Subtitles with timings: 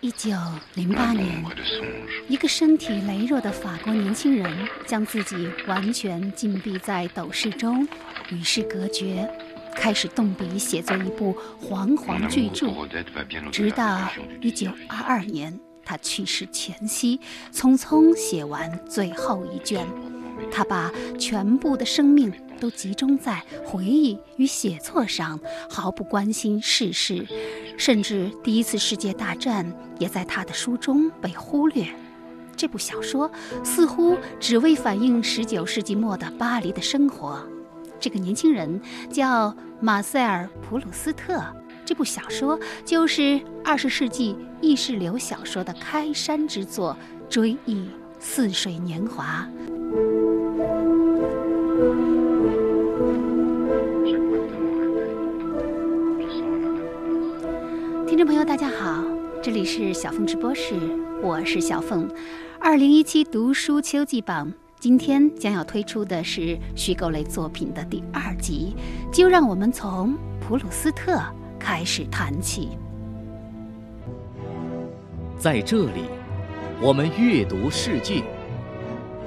[0.00, 0.30] 一九
[0.74, 1.44] 零八年，
[2.28, 4.48] 一个身体羸弱的法国年轻人
[4.86, 7.88] 将自己完全禁闭在斗室中，
[8.30, 9.28] 与世隔绝，
[9.74, 12.68] 开始动笔写作一部煌煌巨著。
[13.50, 14.08] 直到
[14.40, 17.18] 一九二二年，他去世前夕，
[17.52, 19.84] 匆匆写完最后一卷。
[20.52, 22.32] 他把全部的生命。
[22.60, 27.26] 都集中在回忆与写作上，毫不关心世事，
[27.76, 31.86] 甚至第一次世界大战也在他的书中被忽略。
[32.56, 33.30] 这部小说
[33.62, 37.38] 似乎只为反映十九世纪末的巴黎的生活。
[38.00, 41.42] 这个年轻人叫马塞尔·普鲁斯特。
[41.84, 46.96] 这部小说就是二十世纪意识流小说的开山之作
[47.32, 49.48] 《追忆似水年华》。
[58.16, 59.04] 听众朋友，大家好，
[59.42, 60.72] 这里是小凤直播室，
[61.22, 62.08] 我是小凤。
[62.58, 64.50] 二零一七读书秋季榜
[64.80, 68.74] 今天将要推出的是虚构类作品的第二集，
[69.12, 71.20] 就让我们从普鲁斯特
[71.58, 72.70] 开始谈起。
[75.36, 76.06] 在这里，
[76.80, 78.22] 我们阅读世界。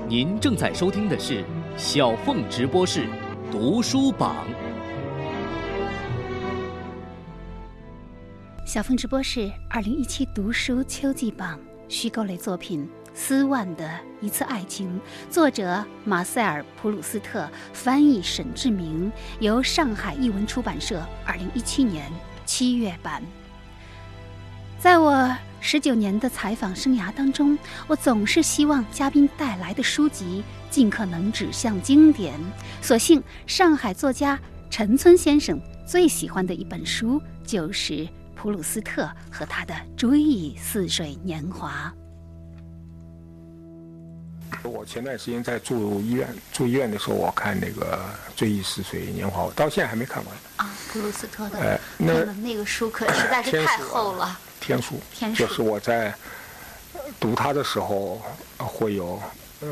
[0.07, 1.45] 您正在收听的是
[1.77, 3.05] 小凤直播室
[3.51, 4.47] 读书榜。
[8.69, 13.89] 小凤直播室二零一七读书秋季榜虚构类作品《斯万的
[14.21, 14.87] 一次爱情》，
[15.27, 22.11] 作者马塞尔·普鲁斯特，翻译沈志明，由上海译文出版社二零一七年
[22.45, 23.23] 七月版。
[24.77, 32.35] 在我十九年的采访生涯当中，我总是希望嘉宾带来的书籍尽可能指向经典。
[32.83, 38.07] 所幸，上海作家陈村先生最喜欢的一本书就是。
[38.41, 41.93] 普鲁斯特和他的《追忆似水年华》。
[44.69, 47.99] 我前段时间在住医院，住医院的时候，我看那个
[48.39, 50.33] 《追忆似水年华》，我到现在还没看完。
[50.55, 54.39] 啊，普鲁斯特的，哎，那那个书可实在是太厚了。
[54.61, 56.15] 天书，天书，就是我在
[57.19, 58.21] 读它的时候
[58.57, 59.21] 会有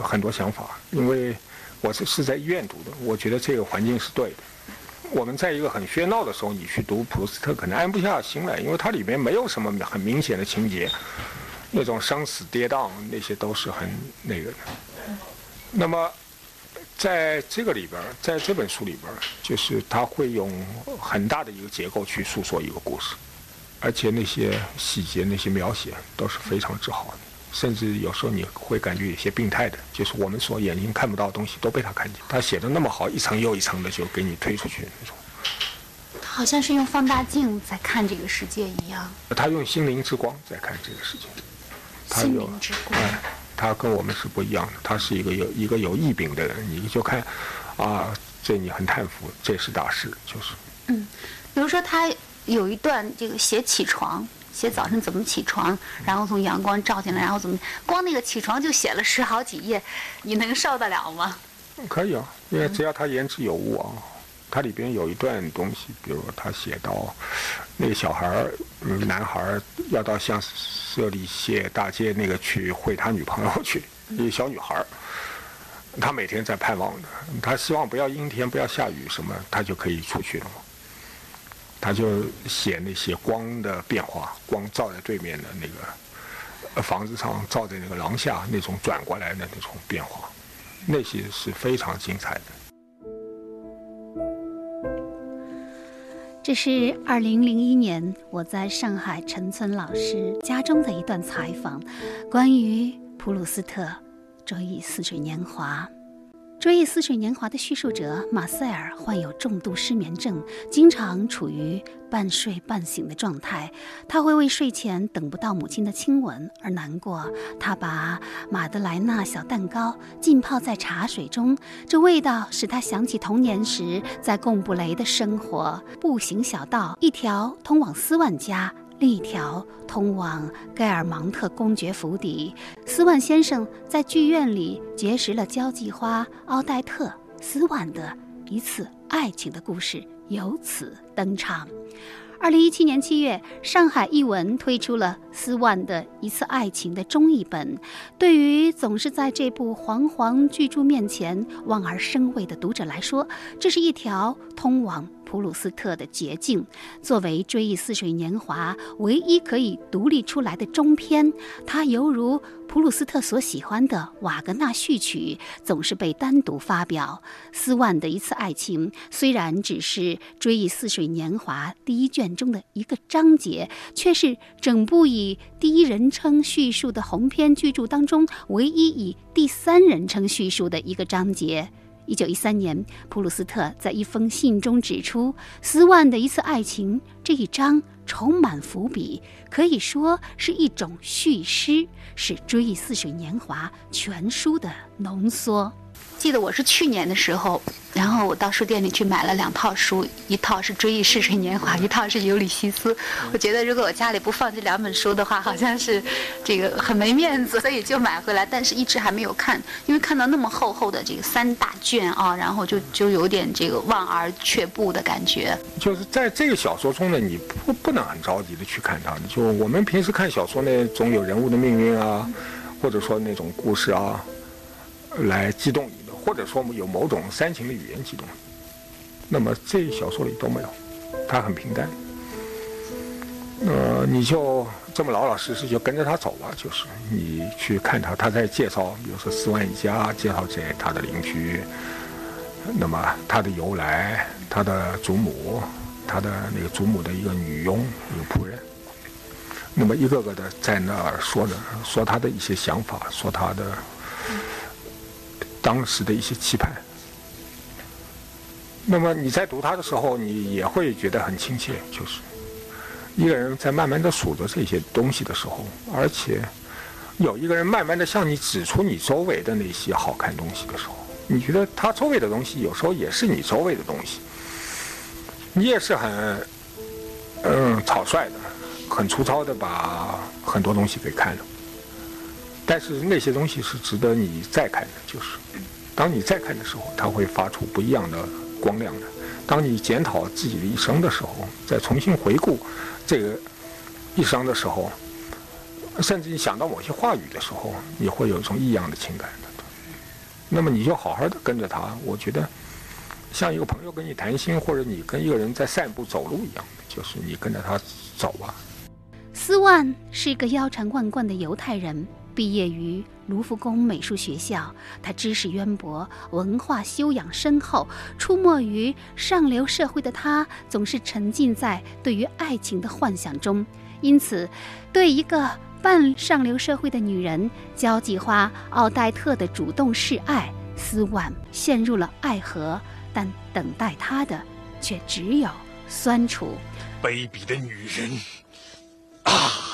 [0.04, 1.34] 很多想法，因为
[1.80, 4.38] 我是是在医院读的，我觉得这个环境是对的。
[5.12, 10.90] 我们在一个很喧闹的时候，你去读普鲁斯特可能安不下心来，因为它里面没有什么很明显的情节，
[11.72, 13.90] 那种生死跌宕那些都是很
[14.24, 14.58] 那个的。
[15.72, 16.12] 那么，
[16.98, 20.52] 在这个里边，在这本书里边，就是他会用
[21.00, 23.16] 很大的一个结构去诉说一个故事，
[23.80, 27.27] 而且那些细节、那些描写都是非常之好的。
[27.60, 32.22] 甚至有时候你会感觉有些病态的，就是我们所眼睛看不到的东西都被他看见。
[32.30, 35.16] 他写的那么好，一层又一层的就给你推出去那种。
[36.22, 39.12] 他好像是用放大镜在看这个世界一样。
[39.36, 41.24] 他用心灵之光在看这个世界。
[42.14, 43.02] 心灵之光。
[43.56, 44.74] 他跟我们是不一样的。
[44.84, 47.26] 他是一个有一个有异禀的人，你就看，
[47.76, 48.14] 啊，
[48.44, 50.54] 这你很叹服，这是大师，就是。
[50.90, 51.08] 嗯，
[51.56, 52.08] 比如说他
[52.46, 54.28] 有一段这个写起床。
[54.58, 59.80] 写早晨怎么起床，然后从阳光照进来，然后怎么光那个起床就写了十好几页，
[60.24, 61.38] 你能受得了吗？
[61.88, 63.86] 可以啊，因为只要他言之有物啊，
[64.50, 67.16] 他里边有一段东西，比如他写到
[67.78, 68.52] 那个小孩儿，
[69.06, 74.86] 男孩儿要到香舍利谢大街那个去会他女朋友去，一个小女孩儿，
[76.02, 77.08] 他每天在盼望着，
[77.44, 80.48] 他希望不要阴天，不要下雨，什么他就可以出去了。
[81.80, 90.30] 他就写那些光的变化，光照在对面的那个房子上，照在那个廊下那种转过来的那种变化，
[90.86, 92.42] 那些是非常精彩的。
[96.44, 101.82] 这是二零零一年我在上海陈村老师家中的一段采访，
[102.32, 103.84] 关于普鲁斯特
[104.46, 105.90] 《追忆似水年华》。
[106.60, 113.72] 《追忆似水年华》的叙述者马塞尔患有重度失眠症，经常处于半睡半醒的状态。
[114.08, 117.32] 他会为睡前等不到母亲的亲吻而难过。
[117.60, 118.20] 他把
[118.50, 121.56] 马德莱纳小蛋糕浸泡在茶水中，
[121.88, 125.80] 这味道使他想起童年时在贡布雷的生活。
[126.02, 128.74] 步行小道，一条通往斯万家。
[129.00, 132.54] 另一条通往盖尔芒特公爵府邸，
[132.86, 137.12] 斯万先生在剧院里结识了交际花奥黛特。
[137.40, 138.12] 斯万的
[138.50, 141.68] 一次爱情的故事由此登场。
[142.40, 147.78] 二零一七年七月，上海译文推出了斯万的一次爱情的中译本。
[148.18, 153.28] 对于总是在这部煌煌巨著面前望而生畏的读者来说，
[153.60, 155.08] 这是一条通往。
[155.28, 156.66] 普鲁斯特的捷径，
[157.02, 161.34] 作为追忆似水年华唯一可以独立出来的中篇，
[161.66, 167.22] 它犹如普鲁斯特所喜欢的瓦格纳序曲，总是被单独发表。
[167.52, 181.70] 斯万的一次爱情虽然只是追忆似水年华第一卷中的一个章节，却是整部以第一人称叙述的鸿篇巨著当中唯一以第三人称叙述的一个章节。
[182.08, 195.72] 一九一三年，普鲁斯特在一封信中指出，斯万的一次爱情这一章充满伏笔，可以说是一种叙诗，是《追忆似水年华》全书的浓缩。
[196.18, 197.62] 记得我是去年的时候，
[197.94, 202.92] 然后我到书店里去买了两套书，一套是《追忆似水年华》，一套是《尤里西斯》。
[203.32, 206.02] 我觉得如果我家里不放这两本书的话，好像是
[206.44, 215.56] 这个很没面子，所以就 买回来，但是一直还没有看，因为看到那么厚厚的这个三大卷啊，然后就就有点这个望而却步的感觉。
[215.80, 222.28] 就是在这个小说中呢，你不不能很着急的去看它，就我们平时看小说呢，总有人物的命运啊，
[222.82, 224.20] 或者说那种故事啊，
[225.24, 226.14] 来激动你的。
[226.26, 228.28] 或者说有某种煽情的语言激动，
[229.30, 230.68] 那么这小说里都没有，
[231.26, 231.88] 它很平淡。
[233.66, 241.62] 呃，你就这么老老实实就跟着他走吧，就是你去看他，他在介绍，比如说四万一家，介绍这他的邻居，
[242.78, 245.64] 那么他的由来，他的祖母，
[246.06, 248.60] 他的那个祖母的一个女佣，一个仆人，
[249.74, 251.54] 那么一个个的在那儿说着，
[251.86, 253.64] 说他的一些想法，说他的。
[255.68, 256.72] 当时的一些期盼，
[258.86, 261.74] 那么你在读它的时候，你也会觉得很亲切。
[261.92, 262.22] 就是
[263.18, 266.42] 一个人在慢慢的数着这些东西的时候，而且
[267.18, 270.96] 有一个人慢慢的向你指出你周围的那些好看东西的时候，
[271.28, 274.22] 你觉得他周围的东西有时候也是你周围的东西，
[275.52, 276.48] 你也是很
[277.44, 278.36] 嗯草率的、
[278.90, 281.44] 很粗糙的把很多东西给看了。
[282.70, 285.38] 但是那些东西是值得你再看的，就是，
[285.96, 288.28] 当你再看的时候，它会发出不一样的
[288.60, 289.08] 光亮的。
[289.48, 292.60] 当你检讨自己的一生的时候，再重新回顾
[293.08, 293.40] 这个
[294.18, 294.92] 一生的时候，
[296.02, 299.48] 甚至你想到某些话语的时候，你会有一种异样的情感的。
[300.50, 302.46] 那么你就好好的跟着他，我觉得
[303.32, 307.80] 像一个朋友跟你谈心，或者你跟一个人在散步走路一样，就是你跟着他
[308.18, 308.54] 走吧。
[309.34, 312.06] 斯万是一个腰缠万贯的犹太人。
[312.38, 317.88] 毕业于卢浮宫美术学校，他知识渊博，文化修养深厚。
[318.20, 323.66] 出没于上流社会的他，总是沉浸在对于爱情的幻想中。
[324.02, 324.48] 因此，
[324.94, 325.50] 对一个
[325.82, 332.80] 半上流社会的女人交际花奥黛特的主动示爱，斯万陷入了爱河。
[333.12, 334.40] 但等待他的，
[334.80, 335.50] 却只有
[335.88, 336.54] 酸楚。
[337.02, 338.12] 卑鄙的女人！
[339.24, 339.67] 啊！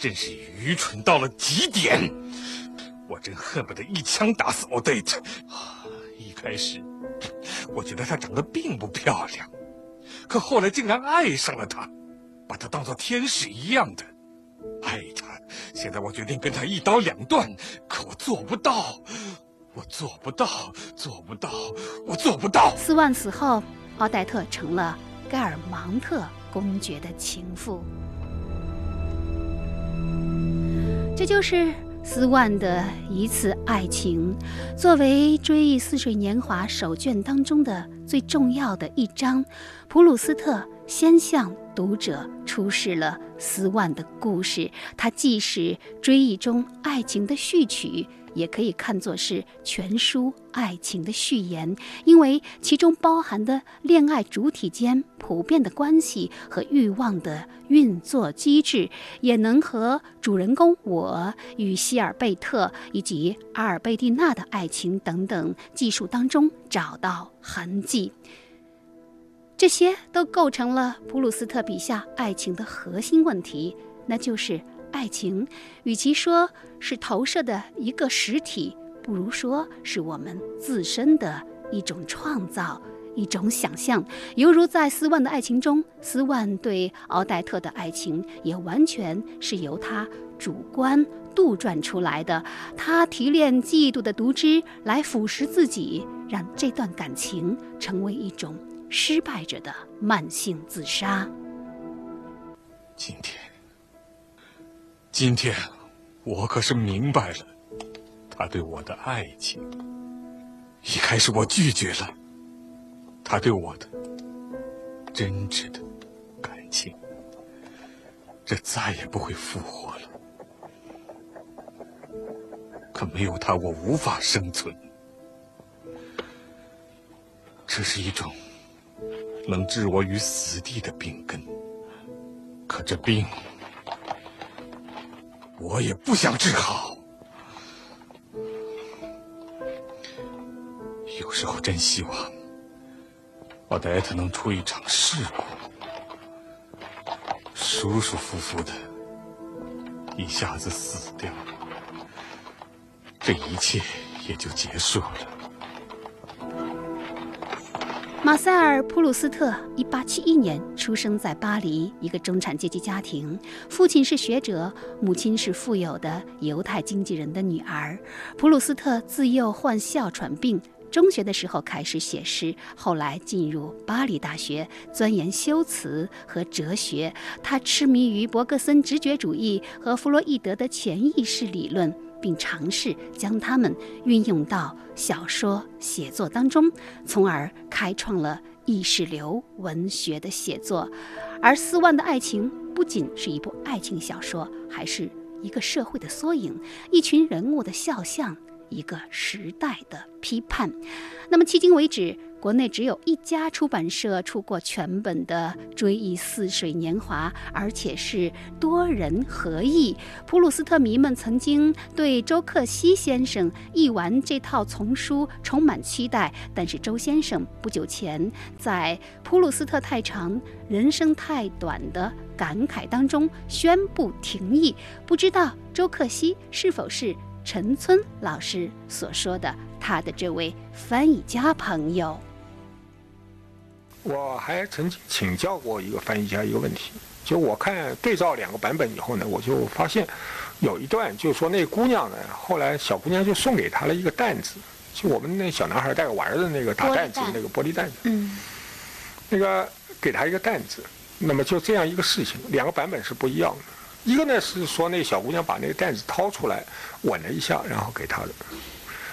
[0.00, 2.10] 真是愚蠢到了极点！
[3.08, 5.20] 我真恨不得一枪打死奥黛特。
[6.16, 6.82] 一开始，
[7.74, 9.50] 我觉得她长得并不漂亮，
[10.28, 11.88] 可后来竟然爱上了她，
[12.46, 14.04] 把她当做天使一样的
[14.84, 15.26] 爱她。
[15.74, 17.50] 现在我决定跟她一刀两断，
[17.88, 19.00] 可我做不到，
[19.74, 21.50] 我做不到，做不到，
[22.06, 22.76] 我做不到。
[22.76, 23.62] 斯万死后，
[23.98, 24.96] 奥黛特成了
[25.28, 27.82] 盖尔芒特公爵的情妇。
[31.18, 34.32] 这就是斯万的一次爱情，
[34.76, 39.44] 作为《追忆似水年华》手卷当中的最重要的一章，
[39.88, 48.06] 普鲁斯特先向读者出示了斯万的故事，它既是追忆中爱情的序曲。
[48.38, 58.88] 也可以看作是全书爱情的序言，因为其中包含的恋爱主体间普遍的关系和欲望的运作机制，
[59.20, 68.12] 也能和主人公我与希尔贝特以及阿尔贝蒂娜的爱情等等技术当中找到痕迹。
[69.56, 73.76] 这些都构成了普鲁斯特笔下爱情的核心问题，
[74.06, 74.60] 那就是。
[74.90, 75.46] 爱情，
[75.84, 82.80] 与其说是投射的一个实体，不如说是我们自身的一种创造、
[83.14, 84.04] 一种想象。
[84.36, 90.06] 犹如在斯万的爱情中，斯万对奥黛特的爱情也完全是由他
[90.38, 91.04] 主观
[91.34, 92.44] 杜撰出来的。
[92.76, 98.56] 他提炼嫉妒的毒汁来腐蚀自己，让这段感情成为一种
[98.88, 101.28] 失败者的慢性自杀。
[102.96, 103.36] 今天，
[105.20, 105.52] 今天，
[106.22, 107.38] 我可是明白了，
[108.30, 109.60] 他对我的爱情。
[110.84, 112.08] 一开始我拒绝了
[113.24, 113.88] 他对我的
[115.12, 115.80] 真挚的
[116.40, 116.94] 感情，
[118.44, 120.02] 这再也不会复活了。
[122.94, 124.72] 可没有他，我无法生存。
[127.66, 128.32] 这是一种
[129.48, 131.44] 能置我于死地的病根。
[132.68, 133.26] 可这病，
[135.60, 136.96] 我也不想治好。
[141.20, 142.32] 有时候真希望
[143.68, 145.42] 我的艾特能出一场事故，
[147.54, 148.72] 舒舒服服的
[150.16, 151.30] 一下子死掉，
[153.20, 153.80] 这一切
[154.28, 155.37] 也就结束了。
[158.28, 163.38] 马塞尔·普鲁斯特1871年出生在巴黎一个中产阶级家庭，
[163.70, 164.70] 父亲是学者，
[165.00, 167.98] 母亲是富有的犹太经纪人的女儿。
[168.36, 170.60] 普鲁斯特自幼患哮喘病。
[170.90, 177.12] 中学的时候开始写诗，后来进入巴黎大学钻研修辞和哲学。
[177.42, 186.70] 他痴迷于伯格森直觉主义和弗洛伊德的潜意识理论，并尝试将它们运用到小说写作当中，
[187.06, 190.90] 从而开创了意识流文学的写作。
[191.40, 195.10] 而《斯万的爱情》不仅是一部爱情小说，还是
[195.42, 196.58] 一个社会的缩影，
[196.90, 198.36] 一群人物的肖像。
[198.70, 200.70] 一个时代的批判。
[201.30, 208.30] 那么迄今为止，国内只有一家出版社出过全本的《追忆似水年华》，而且是
[208.60, 209.96] 多人合译。
[210.26, 224.74] 普鲁斯特迷们曾经对周克希先生译完这套丛书充满期待，但是周先生不久前在“普鲁斯特太长，人生太短”的感慨当中宣布停译。
[225.04, 227.14] 不知道周克希是否是？
[227.44, 232.18] 陈村老师所说的，他的这位翻译家朋友，
[234.08, 236.92] 我还曾经请教过一个翻译家一个问题，
[237.26, 240.06] 就我看对照两个版本以后呢，我就发现
[240.60, 244.54] 有一段，就是说那姑娘呢，后来小姑娘就送给他了一个担子，
[244.94, 248.38] 就我们那小男孩带玩的那个打担子那个玻璃担子，嗯，
[249.28, 250.82] 那个给他一个担子，
[251.18, 254.10] 那么就这样一个事情，两个版本是不一样的。
[254.10, 256.64] 一个呢是说那小姑娘把那个担子掏出来，
[257.02, 258.30] 吻了一下，然后给他的。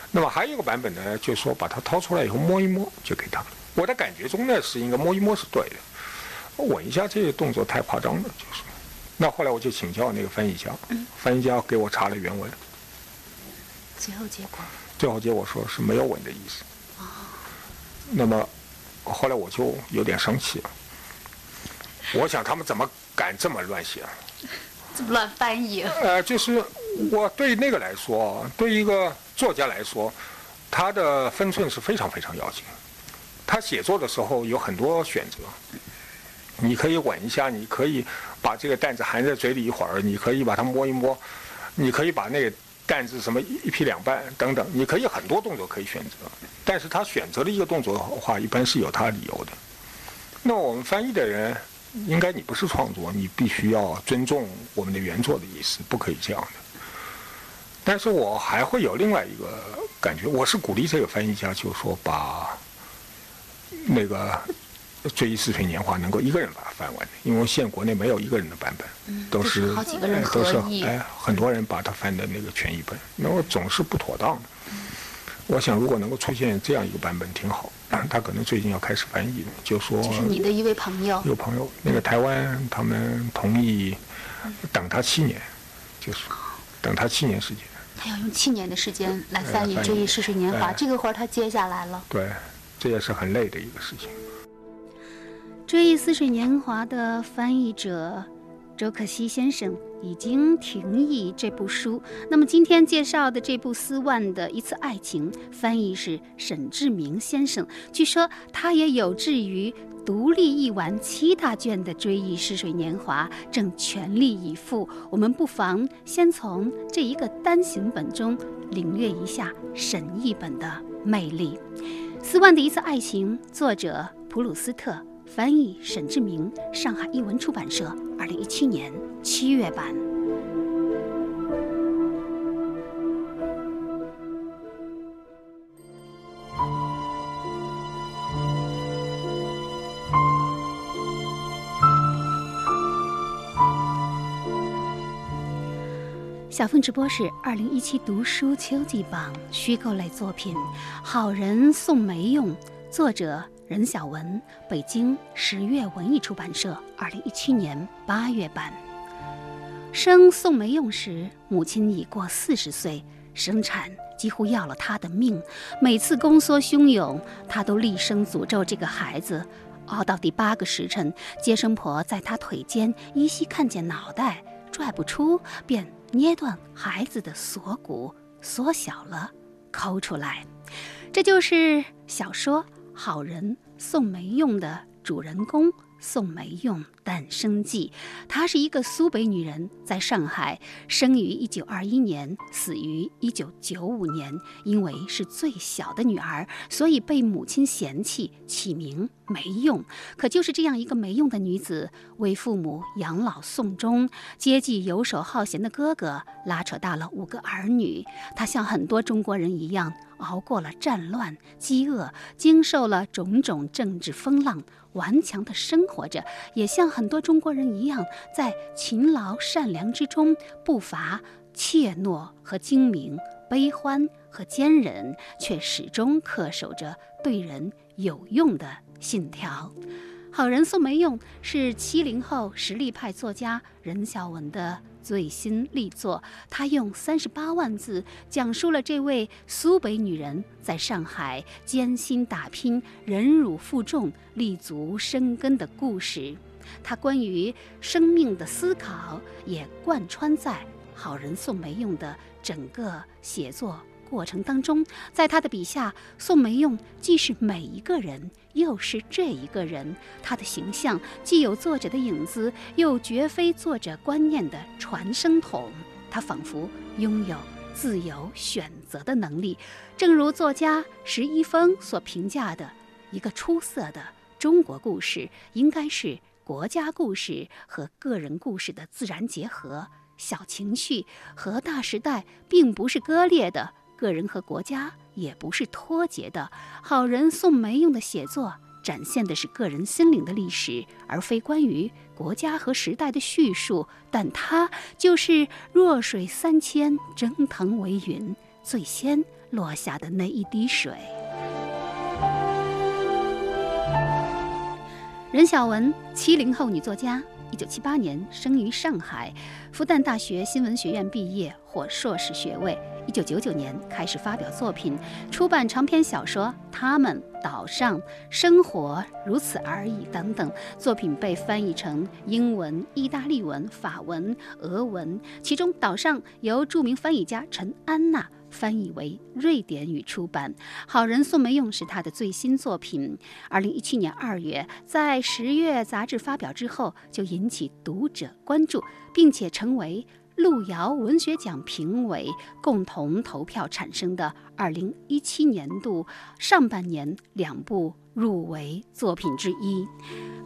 [0.09, 3.47] 那么还有一个版本呢，就是说把它掏出来以后摸一摸就给他了。
[3.75, 8.63] 我的感觉中呢是应该摸一摸是对的，吻一下这个动作太夸张了，就是。
[9.17, 10.71] 那后来我就请教那个翻译家，
[11.17, 12.51] 翻译家给我查了原文。
[13.97, 14.59] 最后结果？
[14.97, 16.63] 最后结果说是没有吻的意思。
[18.11, 18.47] 那么
[19.03, 20.69] 后来我就有点生气了。
[22.13, 24.03] 我想他们怎么敢这么乱写？
[24.95, 25.81] 这么乱翻译？
[25.81, 26.63] 呃，就是
[27.11, 30.13] 我对那个来说，对一个作家来说，
[30.69, 32.63] 他的分寸是非常非常要紧。
[33.45, 35.37] 他写作的时候有很多选择，
[36.57, 38.05] 你可以吻一下，你可以
[38.41, 41.17] 把这个担子含在嘴里一会儿，你可以把它摸一摸，
[41.75, 42.51] 你可以把那个
[42.85, 46.17] 担子什么一劈两半等等，你可以很多动作可以选择。
[46.63, 49.51] 但是他选择的一个动作的话，一般是有他理由的。
[50.43, 51.55] 那我们翻译的人。
[52.07, 56.59] 应该你不是创作，你必须要尊重我们的原作的意思，不可以这样的。
[57.85, 59.63] 但是我还会有另外一个
[60.01, 62.49] 感觉，我是鼓励这个翻译家，就是说把
[63.85, 64.31] 那个
[65.15, 74.41] 《追忆似水年华》能够一个人把它翻完，因为现国内没有一个人的版本，都是好几个人都是哎很多人把它翻的那个全译本，那么总是不妥当的。
[75.47, 77.71] 我想，如果能够出现这样一个版本，挺好。
[78.09, 80.01] 他可能最近要开始翻译，就说。
[80.01, 81.21] 就是你的一位朋友。
[81.23, 83.95] 有朋友，那个台湾他们同意
[84.71, 85.39] 等他七年，
[86.01, 86.19] 就是
[86.81, 87.63] 等他七年时间。
[87.95, 92.03] 他要用七年的时间来翻译《追忆似水年华》，这个活儿他接下来了。
[92.09, 92.29] 对，
[92.85, 94.07] 这也是很累的一个事情。
[95.65, 98.23] 《追忆似水年华》的翻译者。
[98.77, 99.73] 周克希先生
[100.03, 101.99] 已经停译这部书。
[102.29, 107.65] 那么今天介绍的这部斯万的一次爱情，翻译是沈志明先生。
[107.91, 109.73] 据说他也有志于
[110.05, 114.87] 独立译完七大卷的《追忆似水年华》，正全力以赴。
[115.09, 118.37] 我们不妨先从这一个单行本中
[118.71, 120.69] 领略一下沈译本的
[121.03, 121.57] 魅力。
[122.27, 124.99] 斯万的一次爱情，作者普鲁斯特。
[125.27, 128.91] 翻译沈志明，上海译文出版社，二零一七年
[129.21, 129.93] 七月版。
[146.55, 150.55] 小凤直播室二零一七读书秋季榜虚构类作品
[151.03, 152.47] 《好人送梅用》，
[152.89, 158.71] 作者任晓文，北京十月文艺出版社二零一七年八月版。
[159.91, 165.43] 生宋梅用时，母亲已过四十岁，生产几乎要了她的命。
[165.81, 167.19] 每次宫缩汹涌，
[167.49, 169.45] 她都厉声诅咒这个孩子。
[169.87, 174.41] 熬到第八个时辰，接生婆在她腿间依稀看见脑袋，
[174.75, 175.89] 拽不出，便。
[176.11, 179.29] 捏断孩子的锁骨，缩小了，
[179.69, 180.45] 抠出来，
[181.11, 182.63] 这就是小说
[182.93, 185.69] 《好人送没用》的主人公。
[186.05, 187.91] 宋梅用诞生记，
[188.27, 194.31] 她是一个苏北女人，在上海生于一九二一年，死于一九九五年。
[194.63, 199.83] 因为是最小的女儿，所以被母亲嫌弃，起名没用。
[200.15, 204.07] 可就是这样一个没用的女子，为父母养老送终，
[204.37, 208.05] 接济游手好闲的哥哥，拉扯大了五个儿女。
[208.35, 214.63] 她像很多中国人一样，熬过了战乱、饥饿，经受了种种政治风浪。
[214.95, 216.25] 顽强地生活着，
[216.55, 220.35] 也像很多中国人一样，在勤劳善良之中，
[220.65, 221.21] 不乏
[221.53, 223.17] 怯懦和精明，
[223.49, 228.67] 悲欢和坚忍，却始终恪守着对人有用的
[228.99, 229.71] 信条。
[230.31, 234.77] 好人送没用是七零后实力派作家任晓文的。
[235.05, 246.35] 最新力作，他用三十八万字讲述了这位苏北女人在上海艰辛打拼、忍辱负重、立足生根的故事。
[246.83, 250.53] 他关于生命的思考也贯穿在
[250.95, 253.79] 《好人宋梅用》的整个写作。
[254.15, 259.93] 过程当中，在他的笔下，宋梅用既是每一个人，又是这一个人。
[260.23, 265.69] 他的形象既有作者的影子，又绝非作者观念的传声筒。
[266.09, 267.35] 他仿佛拥有
[267.73, 269.57] 自由选择的能力。
[269.97, 272.71] 正如作家石一峰所评价的
[273.11, 274.01] ：“一个出色的
[274.39, 279.85] 中国故事，应该是国家故事和个人故事的自然结合。
[280.17, 286.51] 小情绪和大时代并不是割裂的。”个人和国家也不是脱节的。
[286.81, 288.53] 好人送没用的写作
[288.83, 293.87] 展现的是个人心灵的历史，而非关于国家和时代的叙述。
[294.11, 300.93] 但它就是弱水三千，蒸腾为云，最先落下的那一滴水。
[305.31, 307.21] 任晓雯，七零后女作家，
[307.55, 309.33] 一九七八年生于上海，
[309.71, 312.77] 复旦大学新闻学院毕业，获硕士学位。
[313.07, 314.99] 一九九九年开始发表作品，
[315.31, 317.97] 出版长篇小说《他们岛上
[318.29, 330.53] 生活如此而已》等等，作品被翻译成英文、意大利文、法文、俄文，其中《岛上》由著名翻译家陈安娜翻译为瑞典语出版，
[330.87, 333.17] 《好人宋梅用》是他的最新作品。
[333.49, 338.81] 二零一七年二月，在十月杂志发表之后，就引起读者关注，
[339.13, 340.07] 并且成为。
[340.37, 342.27] 路遥文学奖评委
[342.61, 346.05] 共同投票产生的二零一七年度
[346.37, 349.87] 上半年两部入围作品之一，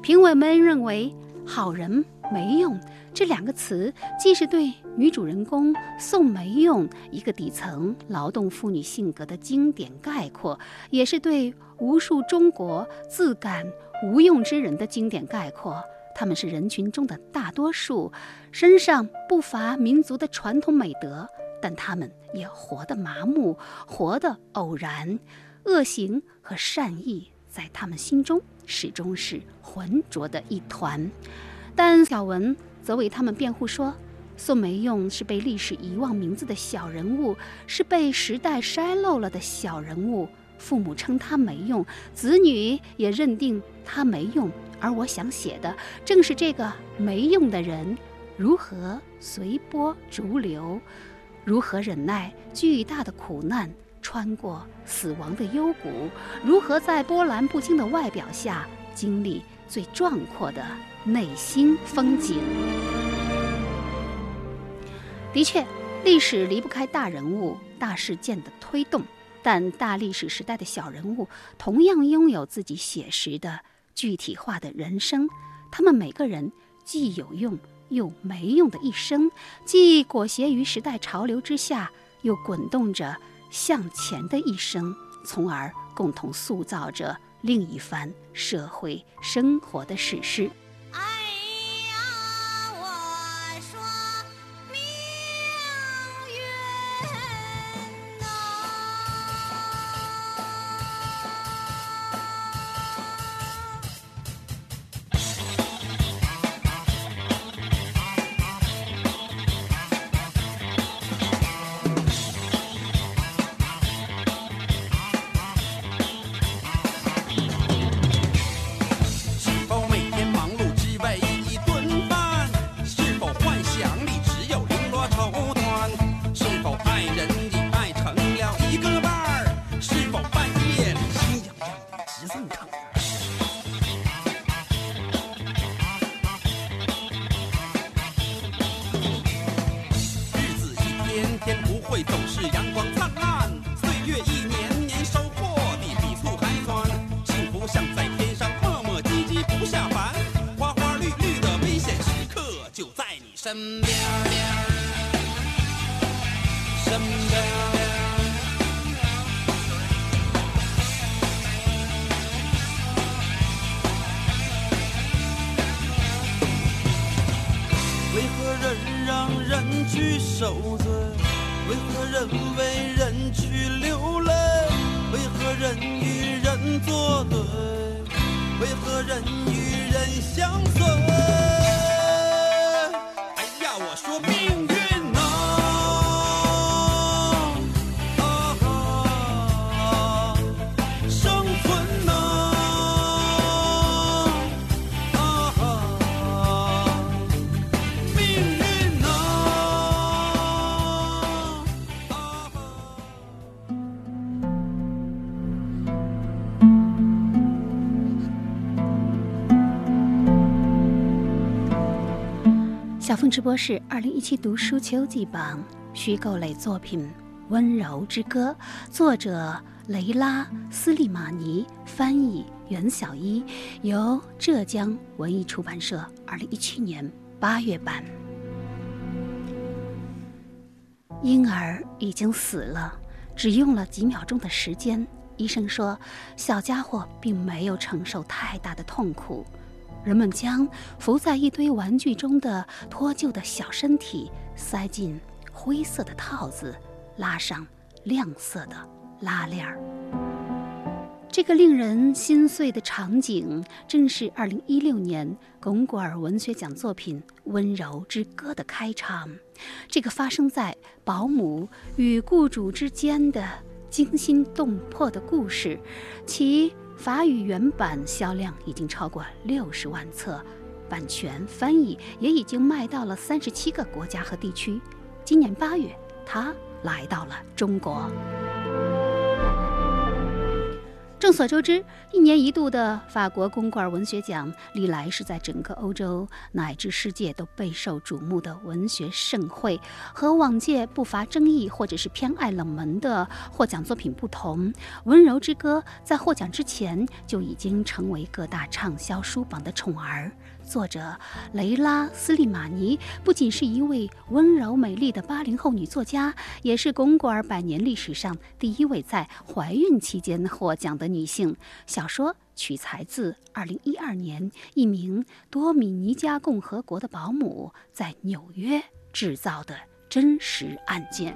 [0.03, 1.11] 评委们认为
[1.43, 2.79] “好人没用”
[3.13, 10.57] 这两个词，既是对女主人公宋梅用一个底层劳动妇女性格的经典概括，
[10.89, 13.65] 也是对无数中国自感
[14.03, 15.83] 无用之人的经典概括。
[16.15, 18.11] 他们是人群中的大多数，
[18.51, 21.27] 身上不乏民族的传统美德，
[21.61, 25.17] 但他们也活得麻木，活得偶然。
[25.65, 31.09] 恶行和善意在他们心中始终是浑浊的一团。
[31.75, 33.93] 但小文则为他们辩护说，
[34.37, 37.35] 宋梅用是被历史遗忘名字的小人物，
[37.67, 40.27] 是被时代筛漏了的小人物。
[40.57, 44.51] 父母称他没用，子女也认定他没用。
[44.81, 47.97] 而我想写的正是这个没用的人，
[48.35, 50.79] 如何随波逐流，
[51.45, 53.69] 如何忍耐巨大的苦难，
[54.01, 56.09] 穿过死亡的幽谷，
[56.43, 60.61] 如何在波澜不惊的外表下经历最壮阔的
[61.09, 62.37] 内心风景。
[65.33, 65.65] 的确，
[66.03, 69.01] 历史离不开大人物、大事件的推动，
[69.41, 73.59] 但大历史时代的小人物同样拥有自己写实的。
[73.95, 75.27] 具体化的人生，
[75.71, 76.51] 他们每个人
[76.85, 77.57] 既有用
[77.89, 79.31] 又没用的一生，
[79.65, 81.91] 既裹挟于时代潮流之下，
[82.21, 83.17] 又滚动着
[83.49, 84.95] 向前的一生，
[85.25, 90.49] 从而共同塑造着另一番社会生活的史诗。
[213.09, 215.63] 小凤直播室二零一七读书秋季榜
[215.95, 216.99] 虚构类作品
[217.47, 218.55] 《温柔之歌》，
[218.91, 223.43] 作者雷拉·斯利马尼，翻译袁小一，
[223.81, 228.05] 由浙江文艺出版社二零一七年八月版。
[231.23, 232.93] 婴儿已经死了，
[233.35, 235.03] 只用了几秒钟的时间。
[235.35, 235.99] 医生说，
[236.35, 239.43] 小家伙并没有承受太大的痛苦。
[240.03, 245.19] 人们将浮在一堆玩具中的脱臼的小身体塞进
[245.51, 246.75] 灰色的套子，
[247.17, 247.65] 拉上
[248.03, 248.75] 亮色的
[249.21, 249.77] 拉链儿。
[251.31, 259.29] 这个令人心碎的场景，正是2016年龚古尔文学奖作品《温柔之歌》的开场。
[259.87, 263.47] 这个发生在保姆与雇主之间的
[263.91, 265.79] 惊心动魄的故事，
[266.25, 270.43] 其法语原版销量已经超过六十万册，
[270.89, 274.81] 版权翻译也已经卖到了三十七个国家和地区。
[275.23, 278.11] 今年八月，他来到了中国。
[281.19, 289.77] 众所周知，一年一度的法国公馆文学奖历来是在整个欧洲乃至世界都备受瞩目的文学盛会。
[290.13, 294.71] 和往届不乏争议或者是偏爱冷门的获奖作品不同，
[295.03, 300.31] 《温柔之歌》在获奖之前就已经成为各大畅销书榜的宠儿。
[300.69, 301.17] 作者
[301.53, 311.55] 雷拉·斯利马尼不仅是一位温柔美丽的八零后女作家，也是龚古尔百年历史上第一位在怀孕期间获奖的女性。
[311.87, 318.79] 小说取材自2012年一名多米尼加共和国的保姆在纽约
[319.11, 319.75] 制造的
[320.07, 321.35] 真实案件。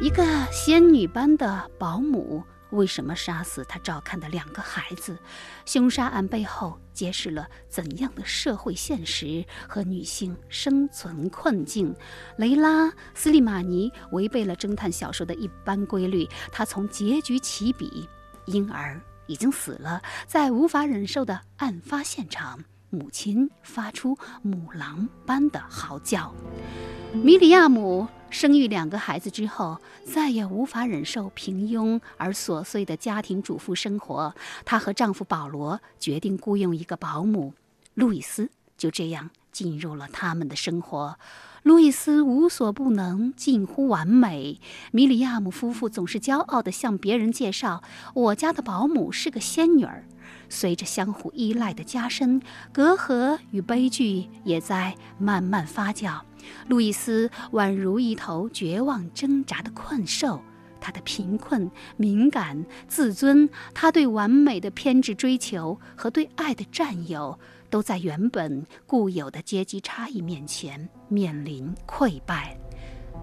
[0.00, 2.42] 一个仙女般的保姆。
[2.70, 5.18] 为什么杀死他照看的两个孩子？
[5.64, 11.94] 凶杀案背后揭示了怎样的社会现实和女性生存困境？
[12.36, 18.08] 雷拉·斯利马尼违背了侦探小说的一般规律，他从结局起笔，
[18.46, 26.34] 婴儿已经死了，在无法忍受的案发现场，母亲发出母狼般的嚎叫。
[27.12, 34.34] 米里亚姆生育两个孩子之后，再也无法忍受平庸而琐碎的家庭主妇生活。
[34.64, 37.54] 她和丈夫保罗决定雇佣一个保姆，
[37.94, 41.18] 路易斯就这样进入了他们的生活。
[41.62, 44.60] 路易斯无所不能，近乎完美。
[44.92, 47.82] 米里亚姆夫妇总是骄傲地向别人介绍
[48.14, 50.06] ：“我家的保姆是个仙女儿。”
[50.50, 56.20] 随着相互依赖的加深，隔阂与悲剧也在慢慢发酵。
[56.68, 60.42] 路易斯宛如一头绝望挣扎的困兽，
[60.80, 72.58] 他的贫困、敏感、自尊，他对完美的偏执追求和对爱的占有，都在原本固有的阶级差异面前面临溃败。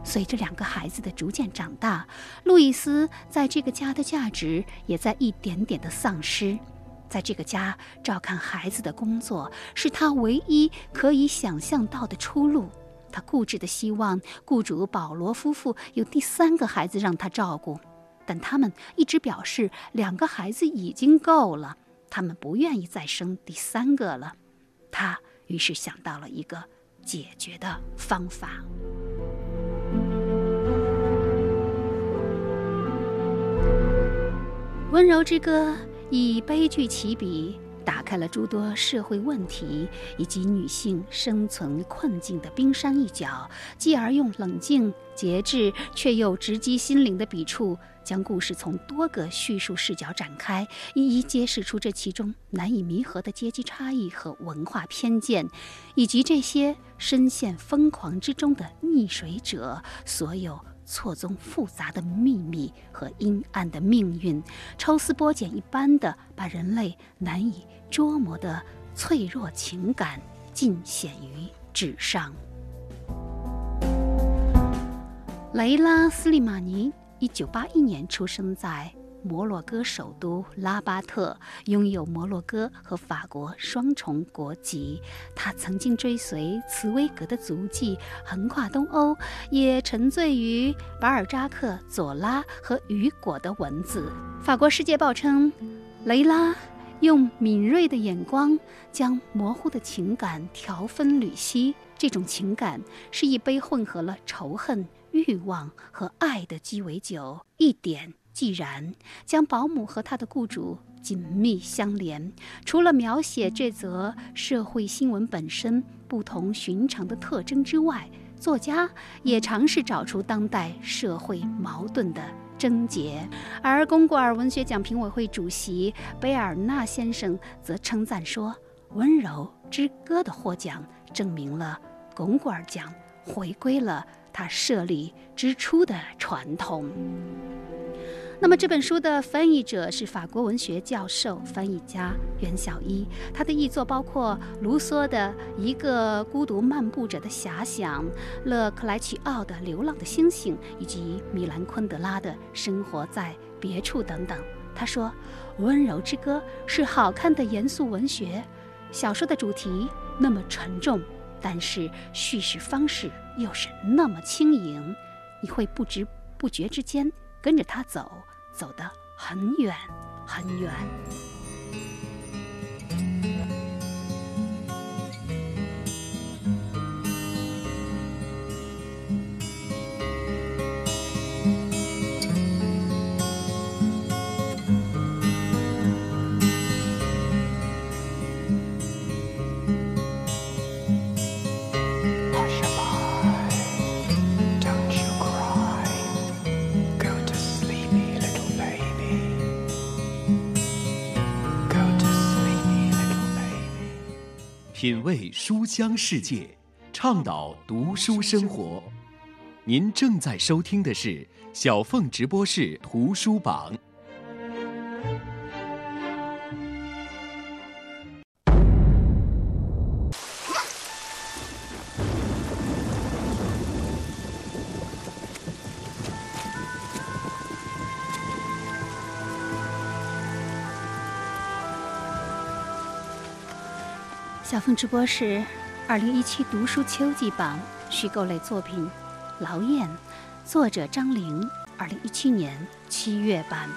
[0.03, 2.07] 随着两个孩子的逐渐长大，
[2.45, 6.57] 路易斯在这个家的价值也在一点点的丧失。
[7.09, 12.69] 在这个家照看孩子的工作，是他唯一可以想象到的出路。
[13.11, 17.79] 他固执的希望雇主保罗夫妇有第三个孩子让他照顾，
[18.25, 21.77] 但他们一直表示两个孩子已经够了，
[22.09, 24.33] 他们不愿意再生第三个了。
[24.91, 25.17] 他
[25.47, 26.61] 于是想到了一个
[27.03, 28.49] 解决的方法。
[34.91, 35.75] 温柔之歌
[36.09, 37.59] 以悲剧起笔。
[37.85, 55.47] 打开了诸多社会问题以及女性生存困境的冰山一角，继而用冷静、节制却又直击心灵的笔触，将故事从多个叙述视角展开，一一揭示出这其中难以弥合的阶级差异和文化偏见，
[55.95, 60.59] 以及这些深陷疯狂之中的溺水者所有。
[60.87, 64.41] 错综复杂的秘密和阴暗的命运，
[64.77, 68.63] 抽丝剥茧一般的把人类难以捉摸的
[68.95, 70.19] 脆弱情感
[70.53, 72.33] 尽显于纸上。
[75.53, 78.91] 雷拉·斯利马尼，一九八一年出生在。
[79.27, 85.01] 摩洛哥首都拉巴特拥有摩洛哥和法国双重国籍。
[85.35, 89.15] 他曾经追随茨威格的足迹，横跨东欧，
[89.51, 94.09] 也沉醉于巴尔扎克、左拉和雨果的文字。
[94.41, 95.51] 法国《世界报》称，
[96.05, 96.55] 雷拉
[97.01, 98.57] 用敏锐的眼光
[98.93, 101.75] 将模糊的情感条分缕析。
[101.97, 108.13] 这种情感是一杯混合了仇恨、欲望和爱的鸡尾酒，一点。
[108.37, 108.93] 既然
[109.25, 112.31] 将保姆和他的雇主紧密相连，
[112.63, 118.07] 除了描写这则社会新闻本身不同寻常的特征之外，
[118.39, 118.87] 作家
[119.23, 122.21] 也尝试找出当代社会矛盾的
[122.59, 123.27] 症结。
[123.63, 128.55] 而龚古尔文学奖评委会主席贝尔纳先生则称赞说
[128.95, 131.81] ：“《温柔之歌》的获奖证明了
[132.15, 132.93] 龚古尔奖
[133.25, 136.87] 回归了他设立之初的传统。”
[138.39, 148.05] 那么这本书的翻译者是法国文学教授、翻译家袁小一，他的译作包括卢梭的《一个孤独漫步者的遐想》，
[148.45, 154.37] 勒克莱齐奥的《流浪的星星》，以及米兰昆德拉的《生活在别处》等等。
[154.75, 155.11] 他说，
[155.63, 158.43] 《温柔之歌》是好看的严肃文学
[158.91, 161.01] 小说的主题那么沉重，
[161.41, 164.95] 但是叙事方式又是那么轻盈，
[165.41, 167.11] 你会不知不觉之间。
[167.39, 168.11] 跟着他走，
[168.57, 168.83] 走得
[169.15, 169.71] 很远，
[170.25, 170.73] 很远。
[204.87, 206.47] 品味书香世界，
[206.93, 208.81] 倡导读书生活。
[209.65, 213.77] 您正在收听的是小凤直播室图书榜。
[234.67, 235.41] 凤直播室，
[235.87, 237.57] 二零一七读书秋季榜
[237.89, 238.85] 虚构类作品
[239.39, 239.87] 《劳燕》，
[240.43, 243.69] 作者张玲，二零一七年七月版。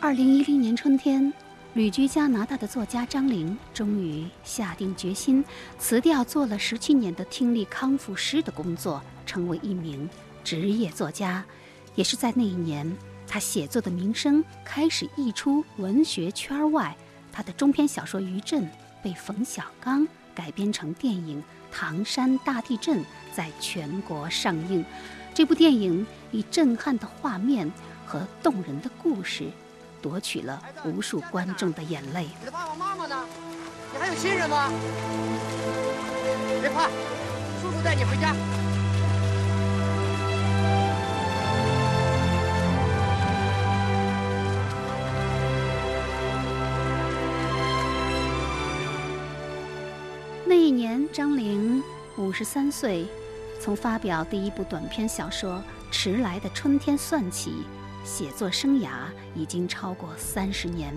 [0.00, 1.32] 二零一零年春天，
[1.74, 5.44] 旅居加拿大的作家张玲终于下定决心
[5.78, 10.10] 辞掉做了十七年的听力康复师的工作，成为一名
[10.42, 11.44] 职业作家。
[11.94, 12.92] 也是在那一年。
[13.32, 16.96] 他写作的名声开始溢出文学圈外，
[17.32, 18.64] 他的中篇小说《余震》
[19.04, 21.40] 被冯小刚改编成电影
[21.70, 22.98] 《唐山大地震》，
[23.32, 24.84] 在全国上映。
[25.32, 27.70] 这部电影以震撼的画面
[28.04, 29.48] 和动人的故事，
[30.02, 32.26] 夺取了无数观众的眼泪。
[32.40, 33.24] 你的爸爸妈妈呢？
[33.92, 34.72] 你还有亲人吗？
[36.60, 36.88] 别怕，
[37.62, 38.34] 叔叔带你回家。
[50.70, 51.82] 那年，张玲
[52.16, 53.04] 五十三岁。
[53.60, 55.56] 从发表第一部短篇小说
[55.90, 57.64] 《迟来的春天》算起，
[58.04, 58.88] 写作生涯
[59.34, 60.94] 已经超过三十年，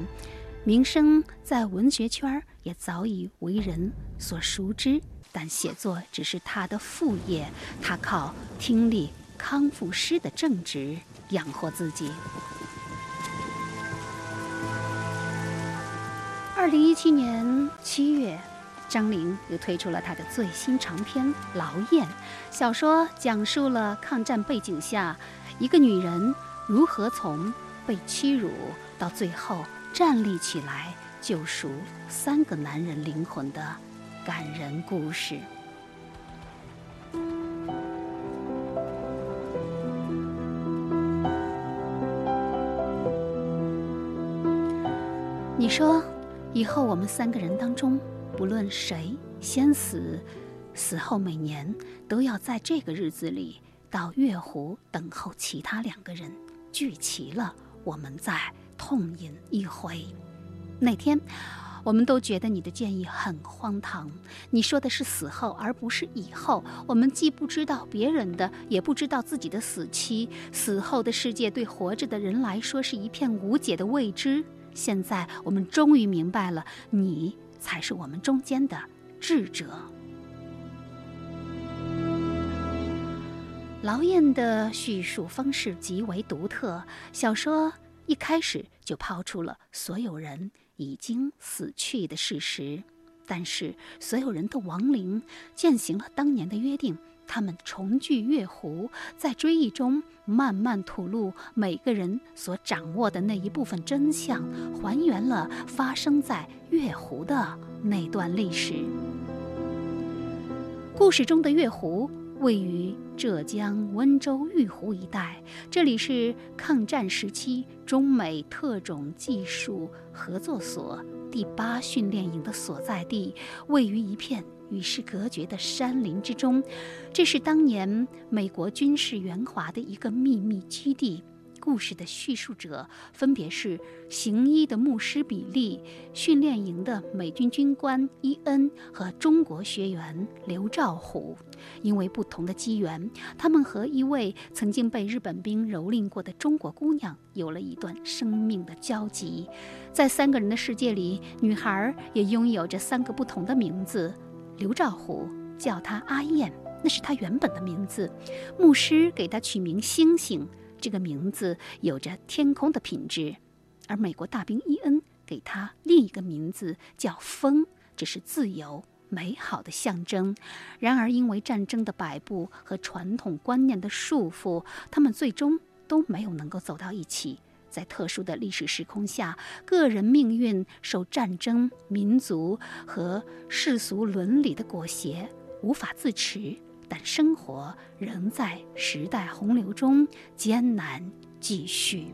[0.64, 5.02] 名声在文学圈也早已为人所熟知。
[5.32, 7.50] 但写作只是他的副业，
[7.82, 9.10] 他靠听力
[9.40, 10.96] 康复师的正职
[11.30, 12.12] 养活自己。
[16.56, 18.40] 二零一七年七月。
[18.94, 21.26] 张玲又推出了她的最新长篇
[21.56, 22.06] 《劳燕》，
[22.52, 25.18] 小说讲述了抗战背景下
[25.58, 26.36] 一个女人
[26.68, 27.52] 如何从
[27.88, 28.52] 被欺辱
[29.00, 31.72] 到最后站立起来，救赎
[32.08, 33.66] 三个男人灵魂的
[34.24, 35.40] 感人故事。
[45.58, 46.04] 你说，
[46.54, 48.00] 以后我们三个人当中，
[48.36, 50.20] 不论谁先死，
[50.74, 51.74] 死后每年
[52.08, 56.32] 都要在这个日子里到月湖等候其他两个人
[56.72, 60.04] 聚齐了，我们再痛饮一回。
[60.80, 61.20] 那天，
[61.84, 64.10] 我们都觉得你的建议很荒唐。
[64.50, 66.64] 你说的是死后，而不是以后。
[66.88, 70.28] 我们既不知道别人的，也不知道自己的死期。
[70.52, 74.44] 死后的世界对活着的人来说是一片无解的未知。
[74.74, 78.78] 现在我们终于明白了，你才是我们中间的
[79.22, 79.66] 智者。
[83.82, 87.72] 劳燕的叙述方式极为独特，小说
[88.06, 92.84] 一开始就抛出了所有人已经死去的事实，
[93.26, 95.22] 但是所有人的亡灵
[95.56, 96.98] 践行了当年的约定。
[97.36, 104.40] 他们重聚月湖，在追忆中慢慢吐露每个人所掌握的那一部分真相，
[104.80, 108.76] 还原了发生在月湖的那段历史。
[110.96, 112.08] 故事中的月湖
[112.40, 115.42] 位于浙江温州玉湖一带，
[115.72, 123.34] 这里是抗战时期中美特种技术合作所第八训练营的所在地，
[123.66, 124.44] 位于一片。
[124.70, 126.64] 与世隔绝的山林之中，
[127.12, 131.24] 这是当年美国军事援华的一个秘密基地。
[131.60, 135.80] 故事的叙述者分别是行医的牧师比利、
[136.14, 141.38] 训练营的美军军官伊恩和中国学员刘兆虎。
[141.82, 149.48] 因为不同的机缘，他们和一位曾经被日本兵蹂躏过的中国姑娘有了一段生命的交集。
[149.94, 154.14] 在三个人的世界里，女孩也拥有着三个不同的名字。
[154.58, 158.12] 刘兆虎叫他阿燕，那是他原本的名字。
[158.60, 160.48] 牧师给他取名星星，
[160.80, 163.36] 这个名字有着天空的品质。
[163.88, 170.36] 而美国大兵伊恩给他另一个名字叫风，这是自由美好的象征。
[170.80, 177.40] 然而，因为战争的摆布和传统观念的束缚，他们最终都没有能够走到一起。
[177.74, 185.28] 在特殊的历史时空下，个人命运受战争、民族和世俗伦理的裹挟，
[185.64, 186.56] 无法自持。
[186.88, 191.04] 但生活仍在时代洪流中艰难
[191.40, 192.06] 继续。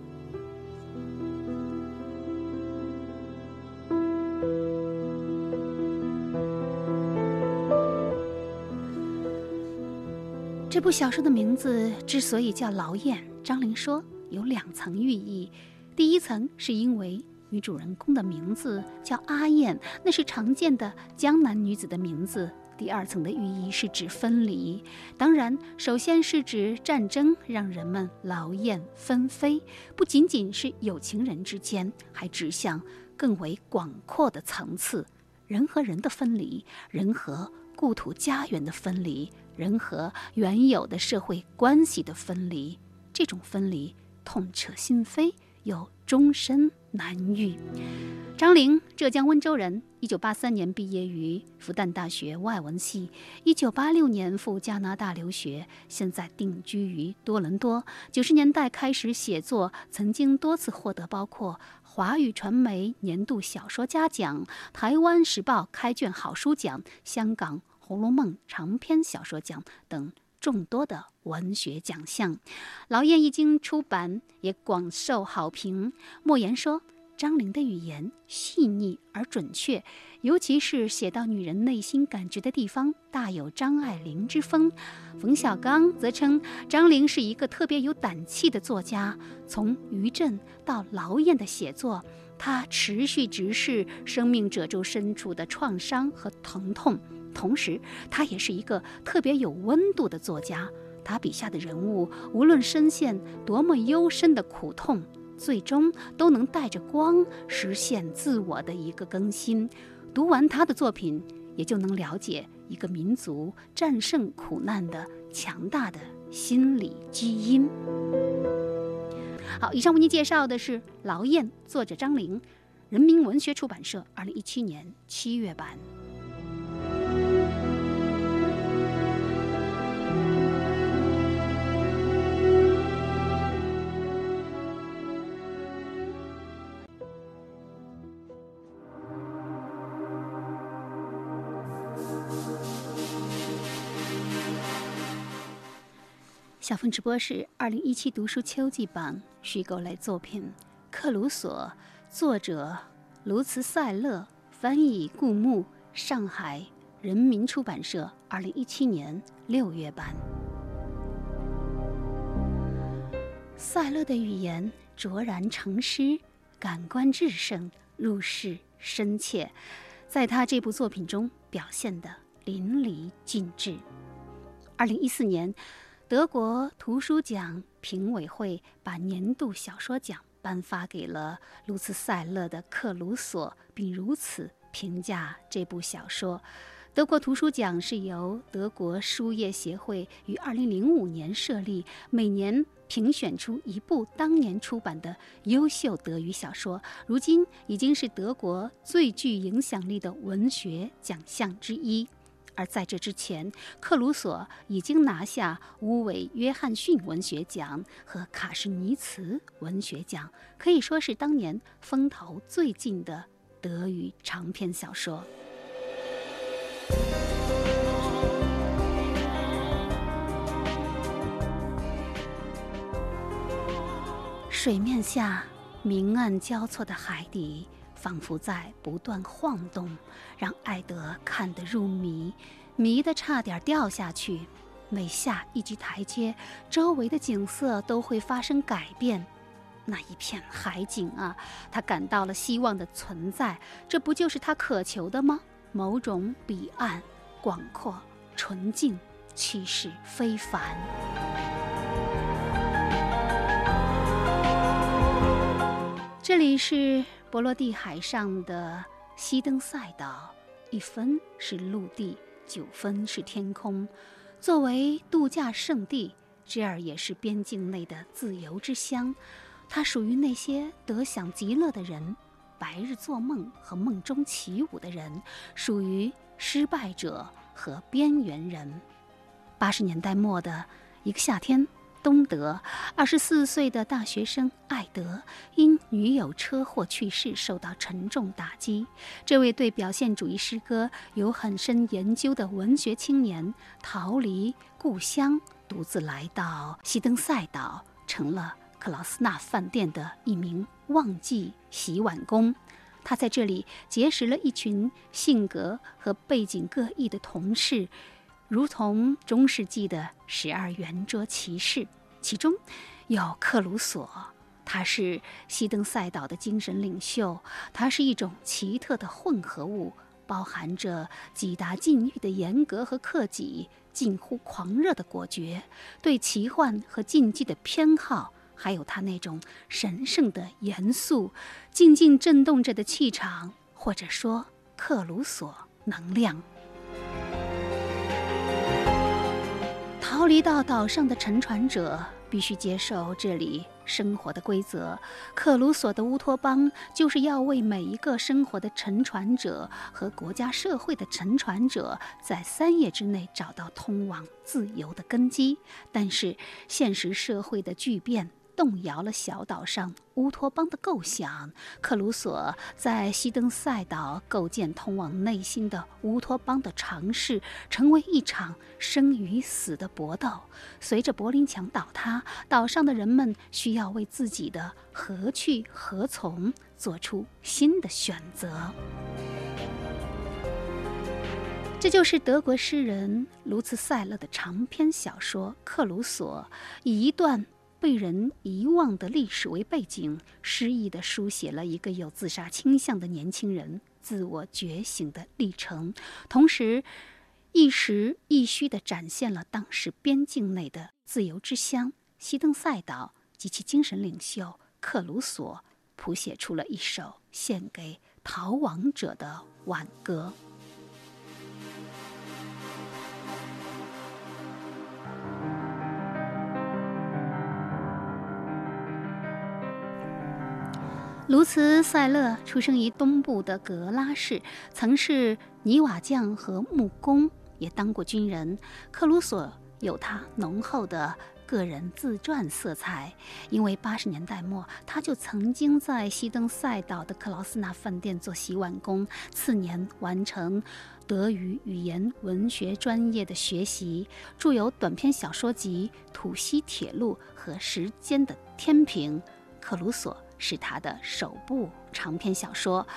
[10.70, 14.02] 这部小说的名字之所以叫《劳燕》，张玲说。
[14.30, 15.52] 有两层寓意，
[15.96, 22.52] 第一层是因为女主人公的名字叫阿燕，那是常见的江南女子的名字。
[22.78, 24.82] 第二层的寓意是指分离，
[25.18, 29.62] 当然，首先是指战争让人们劳燕分飞，
[29.98, 32.82] 不仅仅是有情人之间，还指向
[33.18, 35.06] 更为广阔的层次：
[35.48, 42.80] 人和人的分离，人和故土家园的分离，人和原有的社会关系的分离。
[43.12, 43.94] 这种分离。
[44.32, 47.58] 痛彻心扉，又终身难愈。
[48.38, 53.10] 张玲，浙江温州人，一九八三年毕业于复旦大学外文系，
[53.44, 57.84] 一九八六年赴加拿大留学，现在定居于多伦多。
[58.12, 70.12] 九十年代开始写作，曾经多次获得包括华语传媒年度小说家奖、台湾时报开卷好书奖、香港《红楼梦》长篇小说奖等。
[70.40, 72.36] 众多的文学奖项，
[72.88, 75.92] 《劳燕》一经出版，也广受好评。
[76.24, 76.82] 莫言说
[77.18, 79.84] ：“张玲的语言细腻而准确，
[80.22, 84.72] 尤其是写到女人内心感觉的地方，大有张爱玲之风。”
[85.20, 89.18] 冯小刚则称张玲是一个特别有胆气的作家。
[89.46, 92.02] 从余震到《劳燕》的写作，
[92.38, 96.98] 他持续直视生命褶皱深处的创伤和疼痛。
[97.40, 97.80] 同时，
[98.12, 100.70] 他也是一个特别有温度的作家。
[101.06, 105.02] 他笔下的人物，无论深陷多么幽深的苦痛，
[105.38, 109.70] 最终都能带着光实现自我的一个更新。
[110.14, 111.24] 读完他的作品，
[111.56, 115.98] 也就能了解一个民族战胜苦难的强大的
[116.30, 117.70] 心理基因。
[119.62, 122.42] 好，以上为您介绍的是《劳燕》，作者张玲，
[122.90, 125.78] 人民文学出版社，二零一七年七月版。
[146.70, 150.44] 小峰直播是二零一七读书秋季版虚构类作品
[150.92, 151.68] 《克鲁索》，
[152.16, 152.78] 作者
[153.24, 156.64] 卢茨塞勒，翻译顾木，上海
[157.02, 160.16] 人民出版社二零一七年六月版。
[163.58, 166.20] 塞勒的语言卓然成诗，
[166.60, 169.50] 感官至圣，入世深切，
[170.08, 172.08] 在他这部作品中表现得
[172.46, 173.76] 淋漓尽致。
[174.78, 175.52] 二零一四年。
[176.10, 186.42] 德国图书奖评委会把年度小说奖颁发给了卢茨塞勒的《克鲁索》，并如此评价这部小说。
[186.96, 202.08] 德国图书奖是由德国书业协会于2005年设立，每年评选出一部当年出版的优秀德语小说，如今已经是德国最具影响力的文学奖项之一。
[202.60, 203.50] 而在这之前，
[203.80, 213.24] 克鲁索已经拿下乌韦约翰逊文学奖和卡什尼茨文学奖，可以说是当年风头最劲的
[213.62, 215.24] 德语长篇小说。
[224.50, 225.46] 水面下
[225.82, 227.66] 明暗交错的海底。
[228.02, 229.98] 仿佛在不断晃动，
[230.38, 232.34] 让艾德看得入迷，
[232.78, 234.40] 迷得差点掉下去。
[234.88, 236.34] 每下一级台阶，
[236.70, 239.26] 周围的景色都会发生改变。
[239.84, 241.36] 那一片海景啊，
[241.70, 243.60] 他感到了希望的存在。
[243.88, 245.42] 这不就是他渴求的吗？
[245.74, 247.02] 某种彼岸，
[247.42, 248.00] 广阔、
[248.36, 248.98] 纯净，
[249.36, 250.62] 气势非凡。
[256.24, 257.04] 这里是。
[257.32, 258.84] 波罗的海上的
[259.16, 260.34] 西登赛岛，
[260.72, 262.18] 一分是陆地，
[262.48, 263.88] 九分是天空。
[264.42, 269.14] 作为度假胜地，这儿也是边境内的自由之乡。
[269.68, 272.16] 它属于那些得享极乐的人，
[272.58, 275.22] 白日做梦和梦中起舞的人，
[275.54, 278.82] 属于失败者和边缘人。
[279.60, 280.66] 八十年代末的
[281.04, 281.68] 一个夏天。
[282.02, 282.60] 东德，
[282.96, 285.22] 二十四岁的大学生艾德
[285.56, 288.86] 因女友车祸去世，受到沉重打击。
[289.26, 302.56] 这位对表现主义诗歌有很深研究的文学青年，逃离故乡，独自来到西登塞岛，成了克劳斯纳饭店的一名忘记洗碗工。
[303.04, 307.88] 他在这里结识了一群性格和背景各异的同事。
[308.50, 311.88] 如同中世纪的十二圆桌骑士，
[312.20, 312.52] 其中
[313.06, 314.10] 有克鲁索，
[314.66, 317.40] 他是西登塞岛的精神领袖。
[317.72, 319.94] 他是一种奇特的混合物，
[320.26, 325.62] 包含着几大禁欲的严格和克己，近乎狂热的果决，
[326.02, 331.32] 对奇幻和禁忌的偏好，还有他那种神圣的严肃、
[331.72, 334.44] 静静震动着的气场，或者说
[334.76, 336.42] 克鲁索能量。
[340.02, 344.98] 逃离到岛上的沉船者必须接受这里生活的规则。
[345.34, 355.58] 克鲁索的乌托邦就是要为每一个生活的沉船者和国家社会的沉船者，在三夜之内找到通往自由的根基。
[355.92, 356.36] 但是
[356.68, 358.30] 现实社会的巨变。
[358.60, 361.50] 动摇了小岛上乌托邦的构想。
[361.80, 370.30] 克鲁索在西登塞岛构建通往内心的乌托邦的尝试，成为一场生与死的搏斗。
[370.82, 378.70] 随着柏林墙倒塌，岛上的人们需要为自己的何去何从做出新的选择。
[381.80, 386.46] 这就是德国诗人卢茨塞勒的长篇小说《克鲁索》，
[386.84, 387.46] 以一段。
[387.80, 395.94] 被人遗忘的历史为背景，诗意地书写了一个有自杀倾向的年轻人自我觉醒的历程，
[396.28, 396.84] 同时，
[397.54, 405.64] 一实一虚地展现了当时边境内的自由之乡西登塞岛及其精神领袖克鲁索，
[405.96, 410.34] 谱写出了一首献给逃亡者的挽歌。
[421.30, 424.42] 卢茨塞勒出生于东部的格拉市，
[424.74, 428.58] 曾是泥瓦匠和木工，也当过军人。
[428.90, 431.14] 克鲁索有他浓厚的
[431.46, 433.14] 个人自传色彩，
[433.52, 440.60] 因为八十年代末他就曾经在西登塞岛的克劳斯纳饭店做洗碗工，次年完成
[441.06, 444.08] 德语语言文学专业的学习，
[444.40, 449.22] 著有短篇小说集《土西铁路》和《时间的天平》，
[449.62, 452.88] 克鲁索是他的首部长篇小说。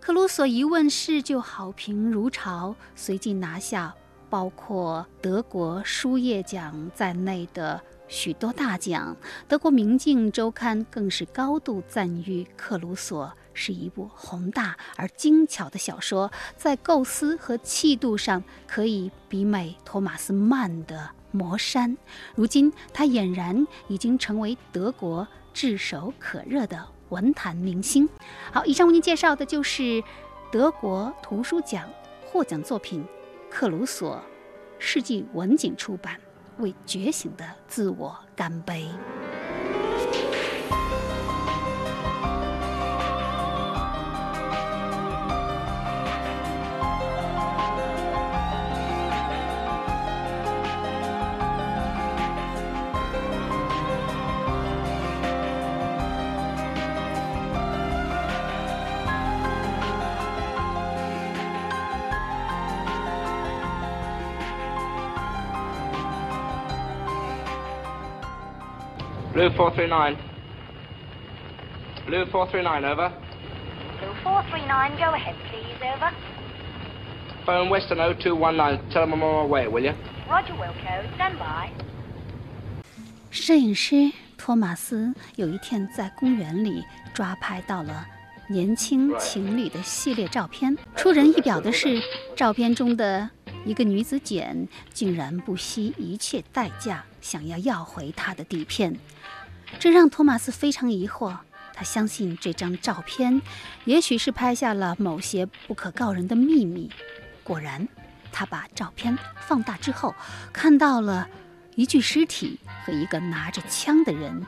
[0.00, 3.94] 克鲁索一问世就好评如潮，随即拿下
[4.28, 9.16] 包括德国书业奖在内的许多大奖。
[9.46, 21.90] 德国《明镜周刊》更是高度赞誉克鲁索是一部宏大而精巧的小说，在构思和气度上可以媲美托马斯曼的《魔山》。
[22.34, 25.26] 如今，他俨然已经成为德国
[25.58, 26.86] 炙手可热的。
[27.08, 28.08] 文坛明星，
[28.52, 30.00] 好，以上为您介绍的就是
[30.52, 31.90] 德国图书奖
[32.24, 33.02] 获奖作品
[33.50, 34.16] 《克鲁索》，
[34.78, 36.20] 世纪文景出版，
[36.58, 38.86] 为觉醒的自我干杯。
[69.38, 70.16] Blue 439.
[72.06, 73.12] Blue 439, over.
[74.00, 76.10] Blue 439, go ahead, please, over.
[77.46, 78.90] Phone Western 0219.
[78.90, 79.94] Tell them I'm on my way, will you?
[80.28, 81.70] Roger Wilco, stand by.
[83.30, 86.82] 摄影师托马斯有一天在公园里
[87.14, 88.04] 抓拍到了
[88.48, 90.76] 年轻情侣的系列照片。
[90.96, 92.02] 出人意表的是，
[92.34, 93.30] 照片中的
[93.64, 98.98] 一个女子简竟然不惜一切代价想要要回她的底片。
[99.78, 101.36] 这让托马斯非常疑惑。
[101.74, 103.40] 他相信这张照片，
[103.84, 106.90] 也许是拍下了某些不可告人的秘密。
[107.44, 107.86] 果然，
[108.32, 110.12] 他把照片放大之后，
[110.52, 111.28] 看到了
[111.76, 114.44] 一具尸体和一个拿着枪的人，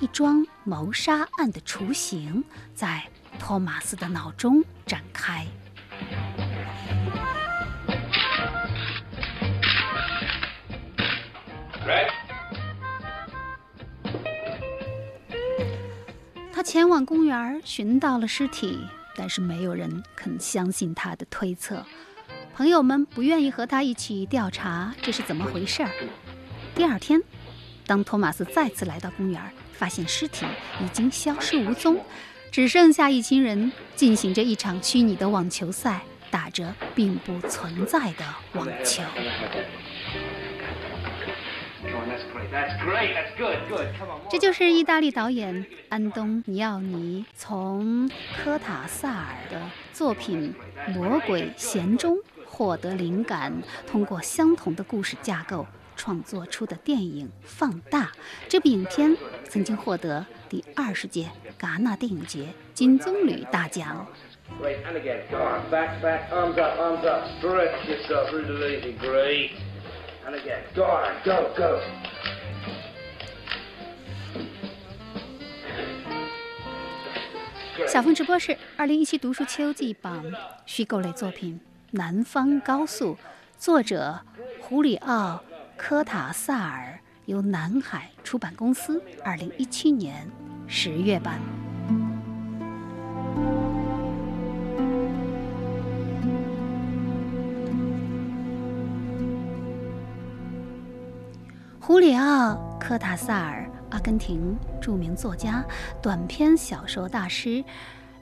[0.00, 2.42] 一桩谋杀案的雏形
[2.74, 3.04] 在
[3.38, 5.46] 托马斯的脑中展开。
[16.52, 18.78] 他前往公园寻到了尸体，
[19.16, 21.84] 但是没有人肯相信他的推测。
[22.54, 25.90] 朋友们不愿意和他一起调查这是怎么回事儿。
[26.74, 27.20] 第二天，
[27.86, 30.46] 当托马斯再次来到公园，发现尸体
[30.80, 31.98] 已经消失无踪，
[32.52, 39.02] 只剩下一群人进行着一场虚拟的网球赛，打着并不存在的网球。
[44.30, 49.60] 这就是意大利导演安东尼奥尼从科塔萨尔的
[49.92, 50.54] 作品
[50.92, 52.16] 《魔鬼弦中》
[52.46, 53.52] 获得灵感，
[53.86, 55.66] 通过相同的故事架构
[55.96, 58.00] 创作出的电影《放大》。
[58.48, 64.06] 这部影片曾经获得第二十届戛纳电影节金棕榈大奖。
[77.88, 80.22] 小峰直播室二零一七读书秋季榜
[80.66, 81.58] 虚构类作品
[81.92, 83.14] 《南方高速》，
[83.56, 84.20] 作者
[84.60, 85.36] 胡里奥·
[85.78, 90.30] 科塔萨尔，由南海出版公司二零一七年
[90.66, 91.40] 十月版。
[101.80, 103.66] 胡里奥·科塔萨尔。
[103.92, 105.62] 阿根廷著名作家、
[106.00, 107.62] 短篇小说大师，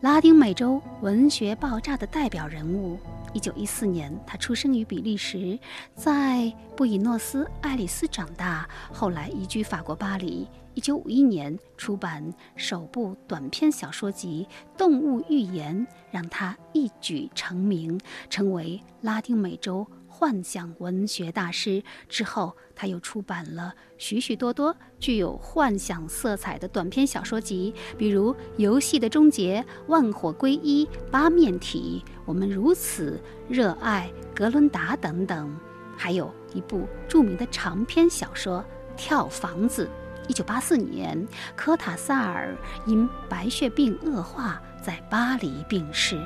[0.00, 2.98] 拉丁美洲文学爆炸的代表人物。
[3.32, 5.56] 一九一四年，他出生于比利时，
[5.94, 10.46] 在布宜诺斯艾利斯长大，后来移居法国巴黎。
[10.74, 14.46] 一九五一年出版首部短篇小说集
[14.78, 19.86] 《动物寓言》，让他一举成名，成为拉丁美洲。
[20.20, 33.18] 幻想文学大师之后，他又出版了许许多多具有幻想色彩的短篇小说集，比如《游戏的终结》《万火归一》《八面体》《我们如此
[33.48, 35.58] 热爱格伦达》等等，
[35.96, 38.62] 还有一部著名的长篇小说
[38.98, 39.86] 《跳房子》。
[40.28, 42.54] 一九八四年，科塔萨尔
[42.86, 46.20] 因白血病恶化，在巴黎病逝。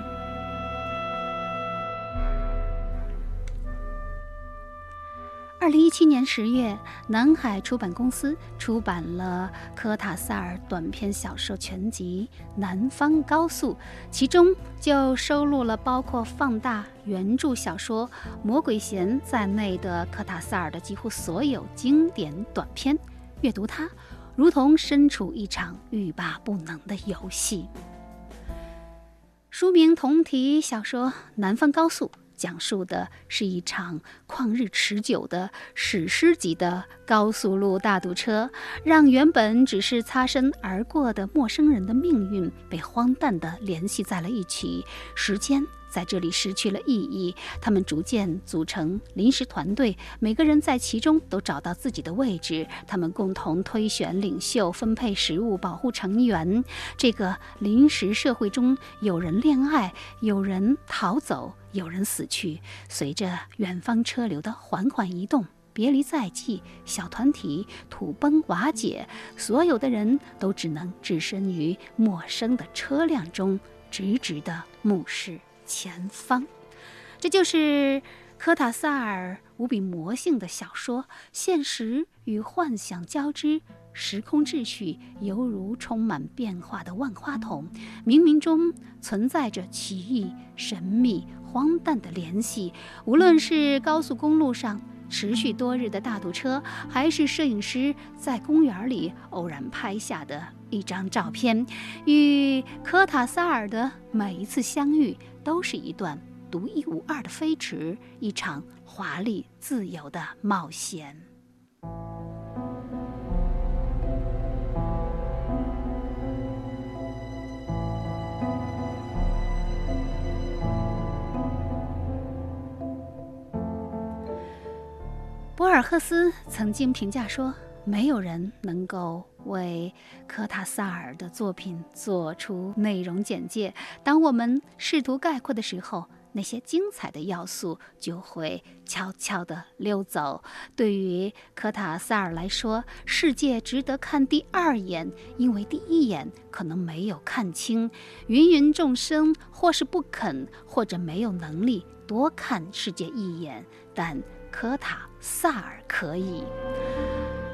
[5.60, 6.78] 二零一七年十月，
[7.08, 13.72] 南海出版公司出版了科塔萨尔短篇小说全集《南方高速》，
[14.10, 18.06] 其中就收录了包括放大原著小说
[18.42, 22.98] 《魔鬼弦》在内的科塔萨尔的几乎所有经典短篇。
[23.40, 23.88] 阅读它，
[24.36, 27.66] 如同身处一场欲罢不能的游戏。
[29.48, 32.10] 书名同题小说《南方高速》。
[32.36, 38.50] 讲述的是一场旷日持久的史诗级的高速路大堵车，
[38.84, 45.66] 让原本只是擦身而过的陌生人的命运被荒诞地联系在了一起，时间。
[45.94, 47.32] 在这里失去了意义。
[47.60, 52.66] 他们逐渐组成临时团队，每个人在其中都找到自己的位置。
[52.84, 56.64] 他们共同推选领袖、分配食物、保护成员。
[56.96, 62.60] 这个临时社会中，有人恋爱，有人逃走，有人死去。
[62.88, 75.38] 随着远方车流的缓缓移动，别离在即，小团体土崩瓦解，所有的人都只能置身于陌生的车辆中，直直地目视。
[75.64, 76.46] 前方，
[77.18, 78.02] 这就是
[78.38, 81.06] 科塔萨尔无比魔性的小说。
[81.32, 83.60] 现实与幻想交织，
[83.92, 87.68] 时空秩序犹如充满变化的万花筒，
[88.04, 92.72] 冥冥中存在着奇异、神秘、荒诞的联系。
[93.04, 101.64] 无论是高速公路上持续多日的大堵车，还是摄影师在公园里偶然拍下的一张照片，
[102.04, 105.16] 与科塔萨尔的每一次相遇。
[105.44, 106.18] 都是一段
[106.50, 111.16] 独一无二的飞驰，一场华丽自由的冒险。
[125.54, 127.54] 博尔赫斯曾经评价说。
[127.86, 129.92] 没有人能够为
[130.26, 133.74] 科塔萨尔的作品做出内容简介。
[134.02, 140.42] 当我们试图概括的时候，那些精彩的要素就会悄悄地溜走。
[140.74, 147.88] 对于科塔萨尔来说，世界值得看第二眼，因为第一眼可能没有看清。
[148.26, 153.64] 芸芸众生或是不肯，或者没有能力多看世界一眼，
[153.94, 154.20] 但
[154.50, 156.42] 科塔萨尔可以。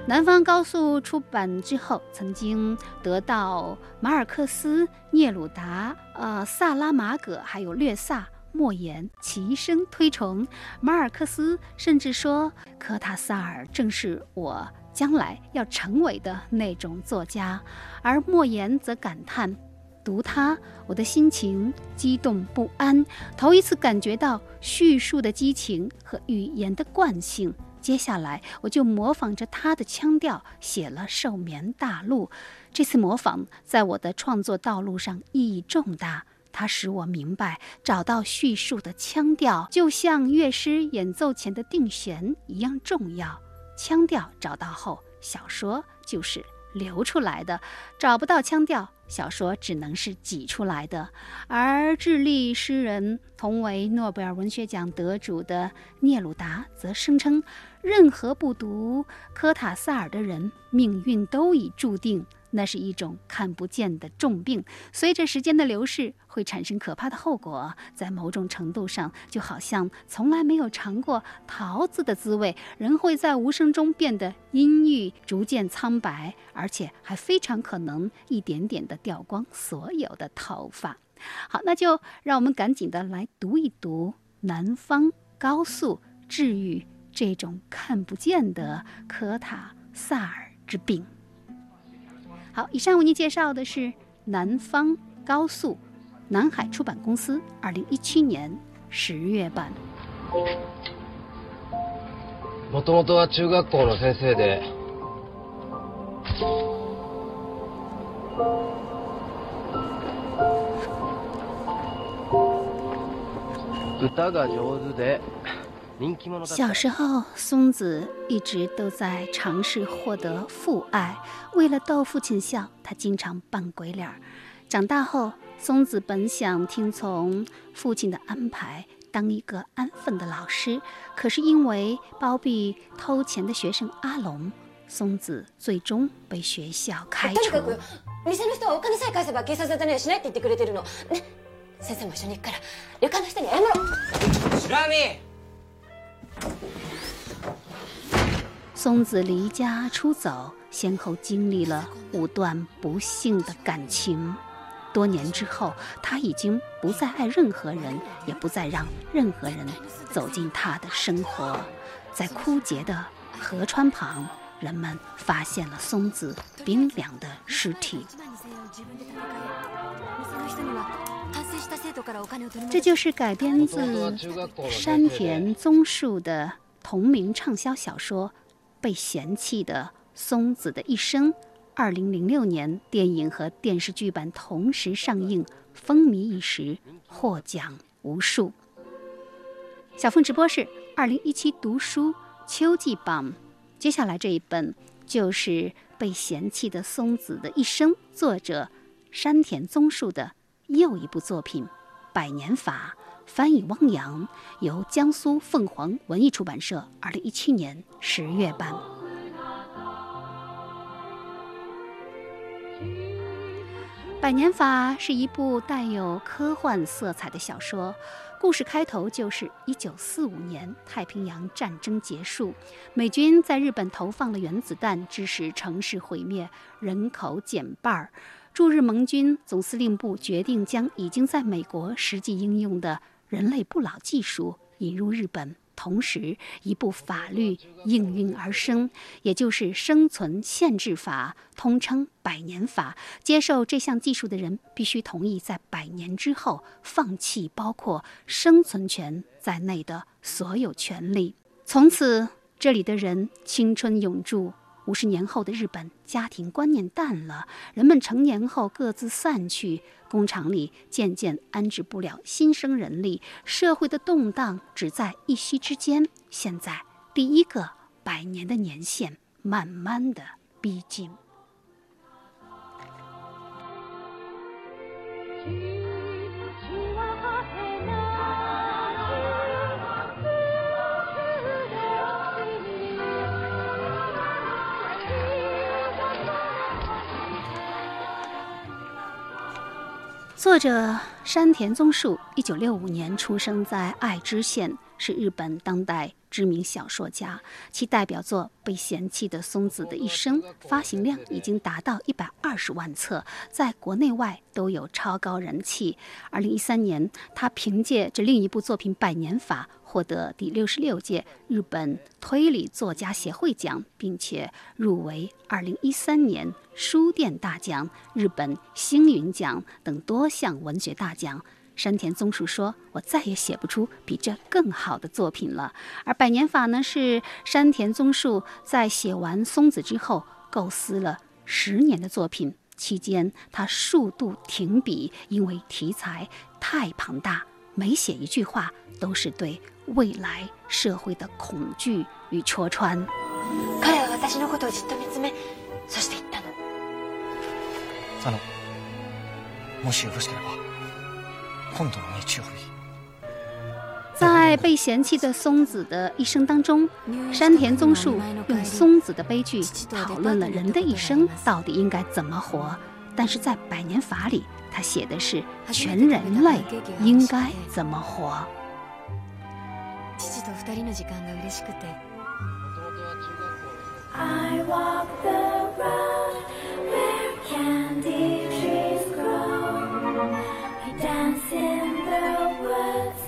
[0.06, 10.44] 南方高速出版之后，曾经得到马尔克斯、聂鲁达、呃萨拉马戈还有略萨、莫言齐声推崇。
[10.80, 17.60] 马尔克斯甚至说，科塔萨尔正是我将来要成为的那种作家，
[18.02, 19.54] 而莫言则感叹，
[20.02, 23.04] 读他，我的心情激动不安，
[23.36, 27.54] 头一次感觉到叙述的激情和语言的惯性。
[27.90, 32.26] 接下来，我就模仿着他的腔调写了《寿眠大陆》。
[32.72, 43.36] 这次模仿在我的创作道路上意义重大，它使我明白，找到叙述的腔调，就像乐师演奏前的定弦一样重要。
[43.76, 47.58] 腔调找到后，小说就是流出来的；
[47.98, 51.08] 找不到腔调，小说只能是挤出来的。
[51.48, 57.42] 而智利诗人、同为诺贝尔文学奖得主的聂鲁达则声称。
[57.82, 62.24] 任何不读科塔萨尔的人，命运都已注定。
[62.52, 67.72] 那是一种看不见的重病，随着时间的流逝，会产生可怕的后果。
[67.94, 80.96] 在某种程度上，就好像从来没有尝过桃子的滋味，人会在无声中变得阴郁，逐渐苍白，而且还非常可能一点点的掉光所有的头发。
[81.48, 86.80] 好，那就让我们赶紧的来读一读《南方高速治愈》。
[87.19, 91.05] 这种看不见的科塔萨尔之病。
[92.51, 93.79] 好，以上为您介绍的是《
[94.25, 95.73] 南方高速》，
[96.29, 98.57] 南海出版公司二零一七年
[98.89, 99.71] 十月版。
[102.71, 104.61] もともとは中学校の先生で。
[114.01, 115.21] 歌が上手で。
[116.45, 121.15] 小时候，松子一直都在尝试获得父爱。
[121.53, 124.09] 为了逗父亲笑，他经常扮鬼脸。
[124.67, 130.81] 长大后，松子本想听从父亲的安排，当一个安分的老师。
[131.15, 134.51] 可是因为包庇偷钱的学生阿龙，
[134.89, 137.51] 松子最终被学校开除。
[138.25, 140.81] 店の人はお金さえ返せば警察沙汰にはしないって言ってくれてるの。
[140.81, 141.23] ね、
[141.79, 142.57] 先生も一緒に行くから
[142.99, 143.67] 旅館の人に謝ろ
[144.57, 144.59] う。
[144.59, 145.28] 知らねえ。
[148.74, 154.34] 松子离家出走，先后经历了五段不幸的感情。
[154.92, 155.72] 多年之后，
[156.02, 159.66] 他已经不再爱任何人，也不再让任何人
[160.10, 161.60] 走进他的生活。
[162.12, 163.04] 在枯竭的
[163.38, 164.26] 河川旁，
[164.58, 166.34] 人们发现了松子
[166.64, 168.04] 冰凉的尸体。
[172.70, 174.16] 这就是改编自
[174.70, 176.52] 山田宗树的
[176.82, 178.28] 同名畅销小说
[178.80, 181.32] 《被嫌弃的松子的一生》。
[181.74, 186.76] 二零零六年，电影和电视剧版同时上映，风靡一时，
[187.06, 188.52] 获奖无数。
[189.96, 190.66] 小凤直播室
[190.96, 192.14] 二零一七读书
[192.46, 193.32] 秋季榜，
[193.78, 194.74] 接下来这一本
[195.06, 195.50] 就是
[195.96, 198.68] 《被嫌弃的松子的一生》，作者
[199.10, 200.32] 山田宗树的
[200.70, 201.64] 又一部作品
[202.12, 202.94] 《百年法》，
[203.26, 204.28] 翻译汪洋，
[204.60, 208.72] 由江苏凤凰文艺出版社二零一七年十月版。
[214.20, 217.92] 《百年法》是一部带有科幻色彩的小说，
[218.40, 222.54] 故事开头就是1945年太平洋战争结束，
[222.94, 226.48] 美军在日本投放了原子弹，致使城市毁灭，
[226.78, 228.12] 人口减半儿。
[228.52, 235.56] 驻日盟军总司令部决定将已经在美国实际应用的人类不老技术引入日本。
[235.76, 238.90] 同时，一部法律应运而生，
[239.22, 242.94] 也就是生存限制法，通称百年法。
[243.22, 251.34] 接受这项技术的人必须同意在百年之后放弃包括生存权在内的所有权利。
[251.64, 252.28] 从此，
[252.58, 254.52] 这里的人青春永驻。
[254.90, 266.08] 五十年后的日本，家庭观念淡了，人们成年后各自散去，工厂里渐渐安置不了新生人力，社会的动荡只在一夕之间。
[266.28, 266.82] 现在，
[267.14, 267.70] 第一个
[268.02, 270.24] 百年的年限慢慢的
[270.60, 271.19] 逼近。
[290.40, 297.38] 作者山田宗树，一九六五年出生在爱知县，是日本当代知名小说家。
[297.70, 305.98] 其代表作《被嫌弃的松子的一生》发行量已经达到一百二十万册，在国内外都有超高人气。
[306.30, 309.68] 二零一三年，他凭借着另一部作品《百年法》。
[309.90, 321.44] 获得第六十六届日本推理作家协会奖，并且入围二零一三年书店大奖、日本星云奖等多项文学大奖。
[321.74, 325.72] 山田宗树说：“我再也写不出比这更好的作品了。”
[326.06, 336.28] 而《百年法》呢，是山田宗树在写完《松子》之后构思了十年的作品，期间他数度停笔，因为题材
[336.60, 338.70] 太庞大，每写一句话
[339.00, 339.60] 都是对。
[339.89, 343.05] 未来社会的恐惧与戳穿。
[343.81, 345.33] 彼は私のことをじっと見つめ、
[345.87, 346.45] そして言ったの。
[348.25, 348.39] あの、
[349.83, 350.49] もしよろしければ、
[351.77, 352.65] 今度の日曜日。
[354.17, 356.89] 在被嫌弃的松子的一生当中，
[357.33, 362.75] 山田宗树用松子的悲剧讨论了人的一生到底应该怎么活。
[363.13, 366.61] 但是在《百年法》里，他写的是全人类
[367.01, 368.45] 应该怎么活。
[370.67, 371.85] 二人の時間が嬉しくて。
[374.13, 375.29] I walk the
[375.77, 376.41] road
[376.89, 380.33] where candy trees grow.
[380.83, 383.19] I dance in the woods.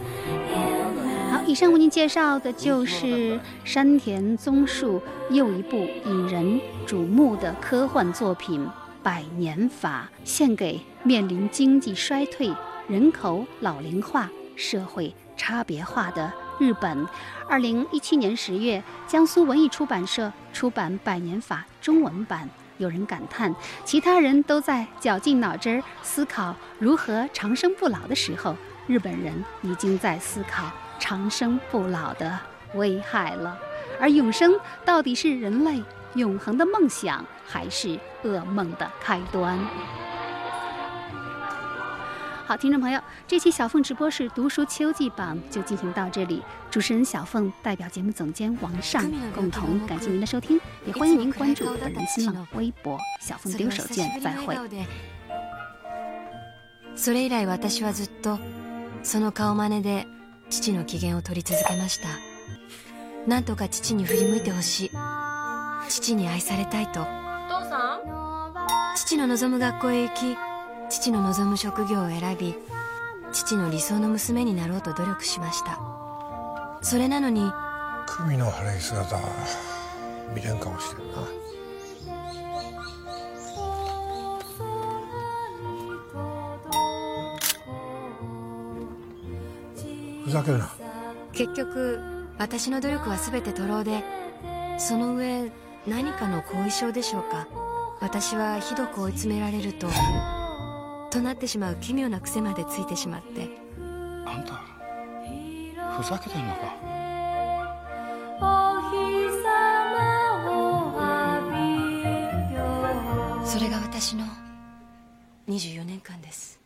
[1.32, 8.66] 好，以上为您介绍的就是山田宗树又一部引人瞩目的科幻作品《
[9.04, 12.52] 百年法》，献给面临经济衰退、
[12.88, 16.34] 人口老龄化、社会差别化的。
[16.63, 17.05] 日本，
[17.49, 22.49] 二零一七年十月，江苏文艺出版社出版《百年法》中文版。
[22.79, 23.53] 有人感叹，
[23.85, 28.55] 其他人都在绞尽脑汁思考如何长生不老的时候，
[28.87, 32.39] 日本人已经在思考长生不老的
[32.75, 33.59] 危害了。
[33.99, 34.55] 而永生
[34.85, 35.83] 到底是人类
[36.15, 39.59] 永恒的梦想，还是噩梦的开端？
[42.46, 46.42] 好，听众朋友，这期小凤直播室读书秋季榜就进行到这里。
[46.72, 49.04] 主持人小凤代表节目总监王尚
[49.36, 54.08] 共同感谢您的收听，也欢迎您关注本人新浪微博“小凤丢手绢”。
[54.22, 54.58] 再会。
[56.96, 58.40] それ以来、私はずっと
[59.04, 60.08] その顔真似で
[60.50, 62.08] 父の機嫌を取り続けました。
[63.28, 64.92] なんとか父に振り向いてほしい。
[65.90, 67.02] 父に愛されたいと
[67.50, 68.02] 父さん
[68.96, 70.38] 父の望む学校へ行き
[70.93, 72.55] 父の望む職業を選び
[73.33, 75.81] 父の理想の娘になろうと努力しました。
[76.83, 77.41] それなのに
[78.07, 79.19] 久美の晴れ姿
[80.35, 81.15] 見れん顔してるな。
[90.27, 90.71] ふざけるな。
[91.33, 92.01] 結局
[92.39, 94.05] 私の努力は全て徒労で
[94.77, 95.51] その上
[95.87, 97.49] 何かの後遺症でしょうか。
[98.03, 99.87] 私はひどく追い詰められると
[101.13, 103.51] となってしまう奇妙な癖までついてしまって。
[104.25, 104.55] あんた
[106.01, 106.61] ふざけてんのか？
[113.45, 114.25] それが私の
[115.49, 116.62] 24年間です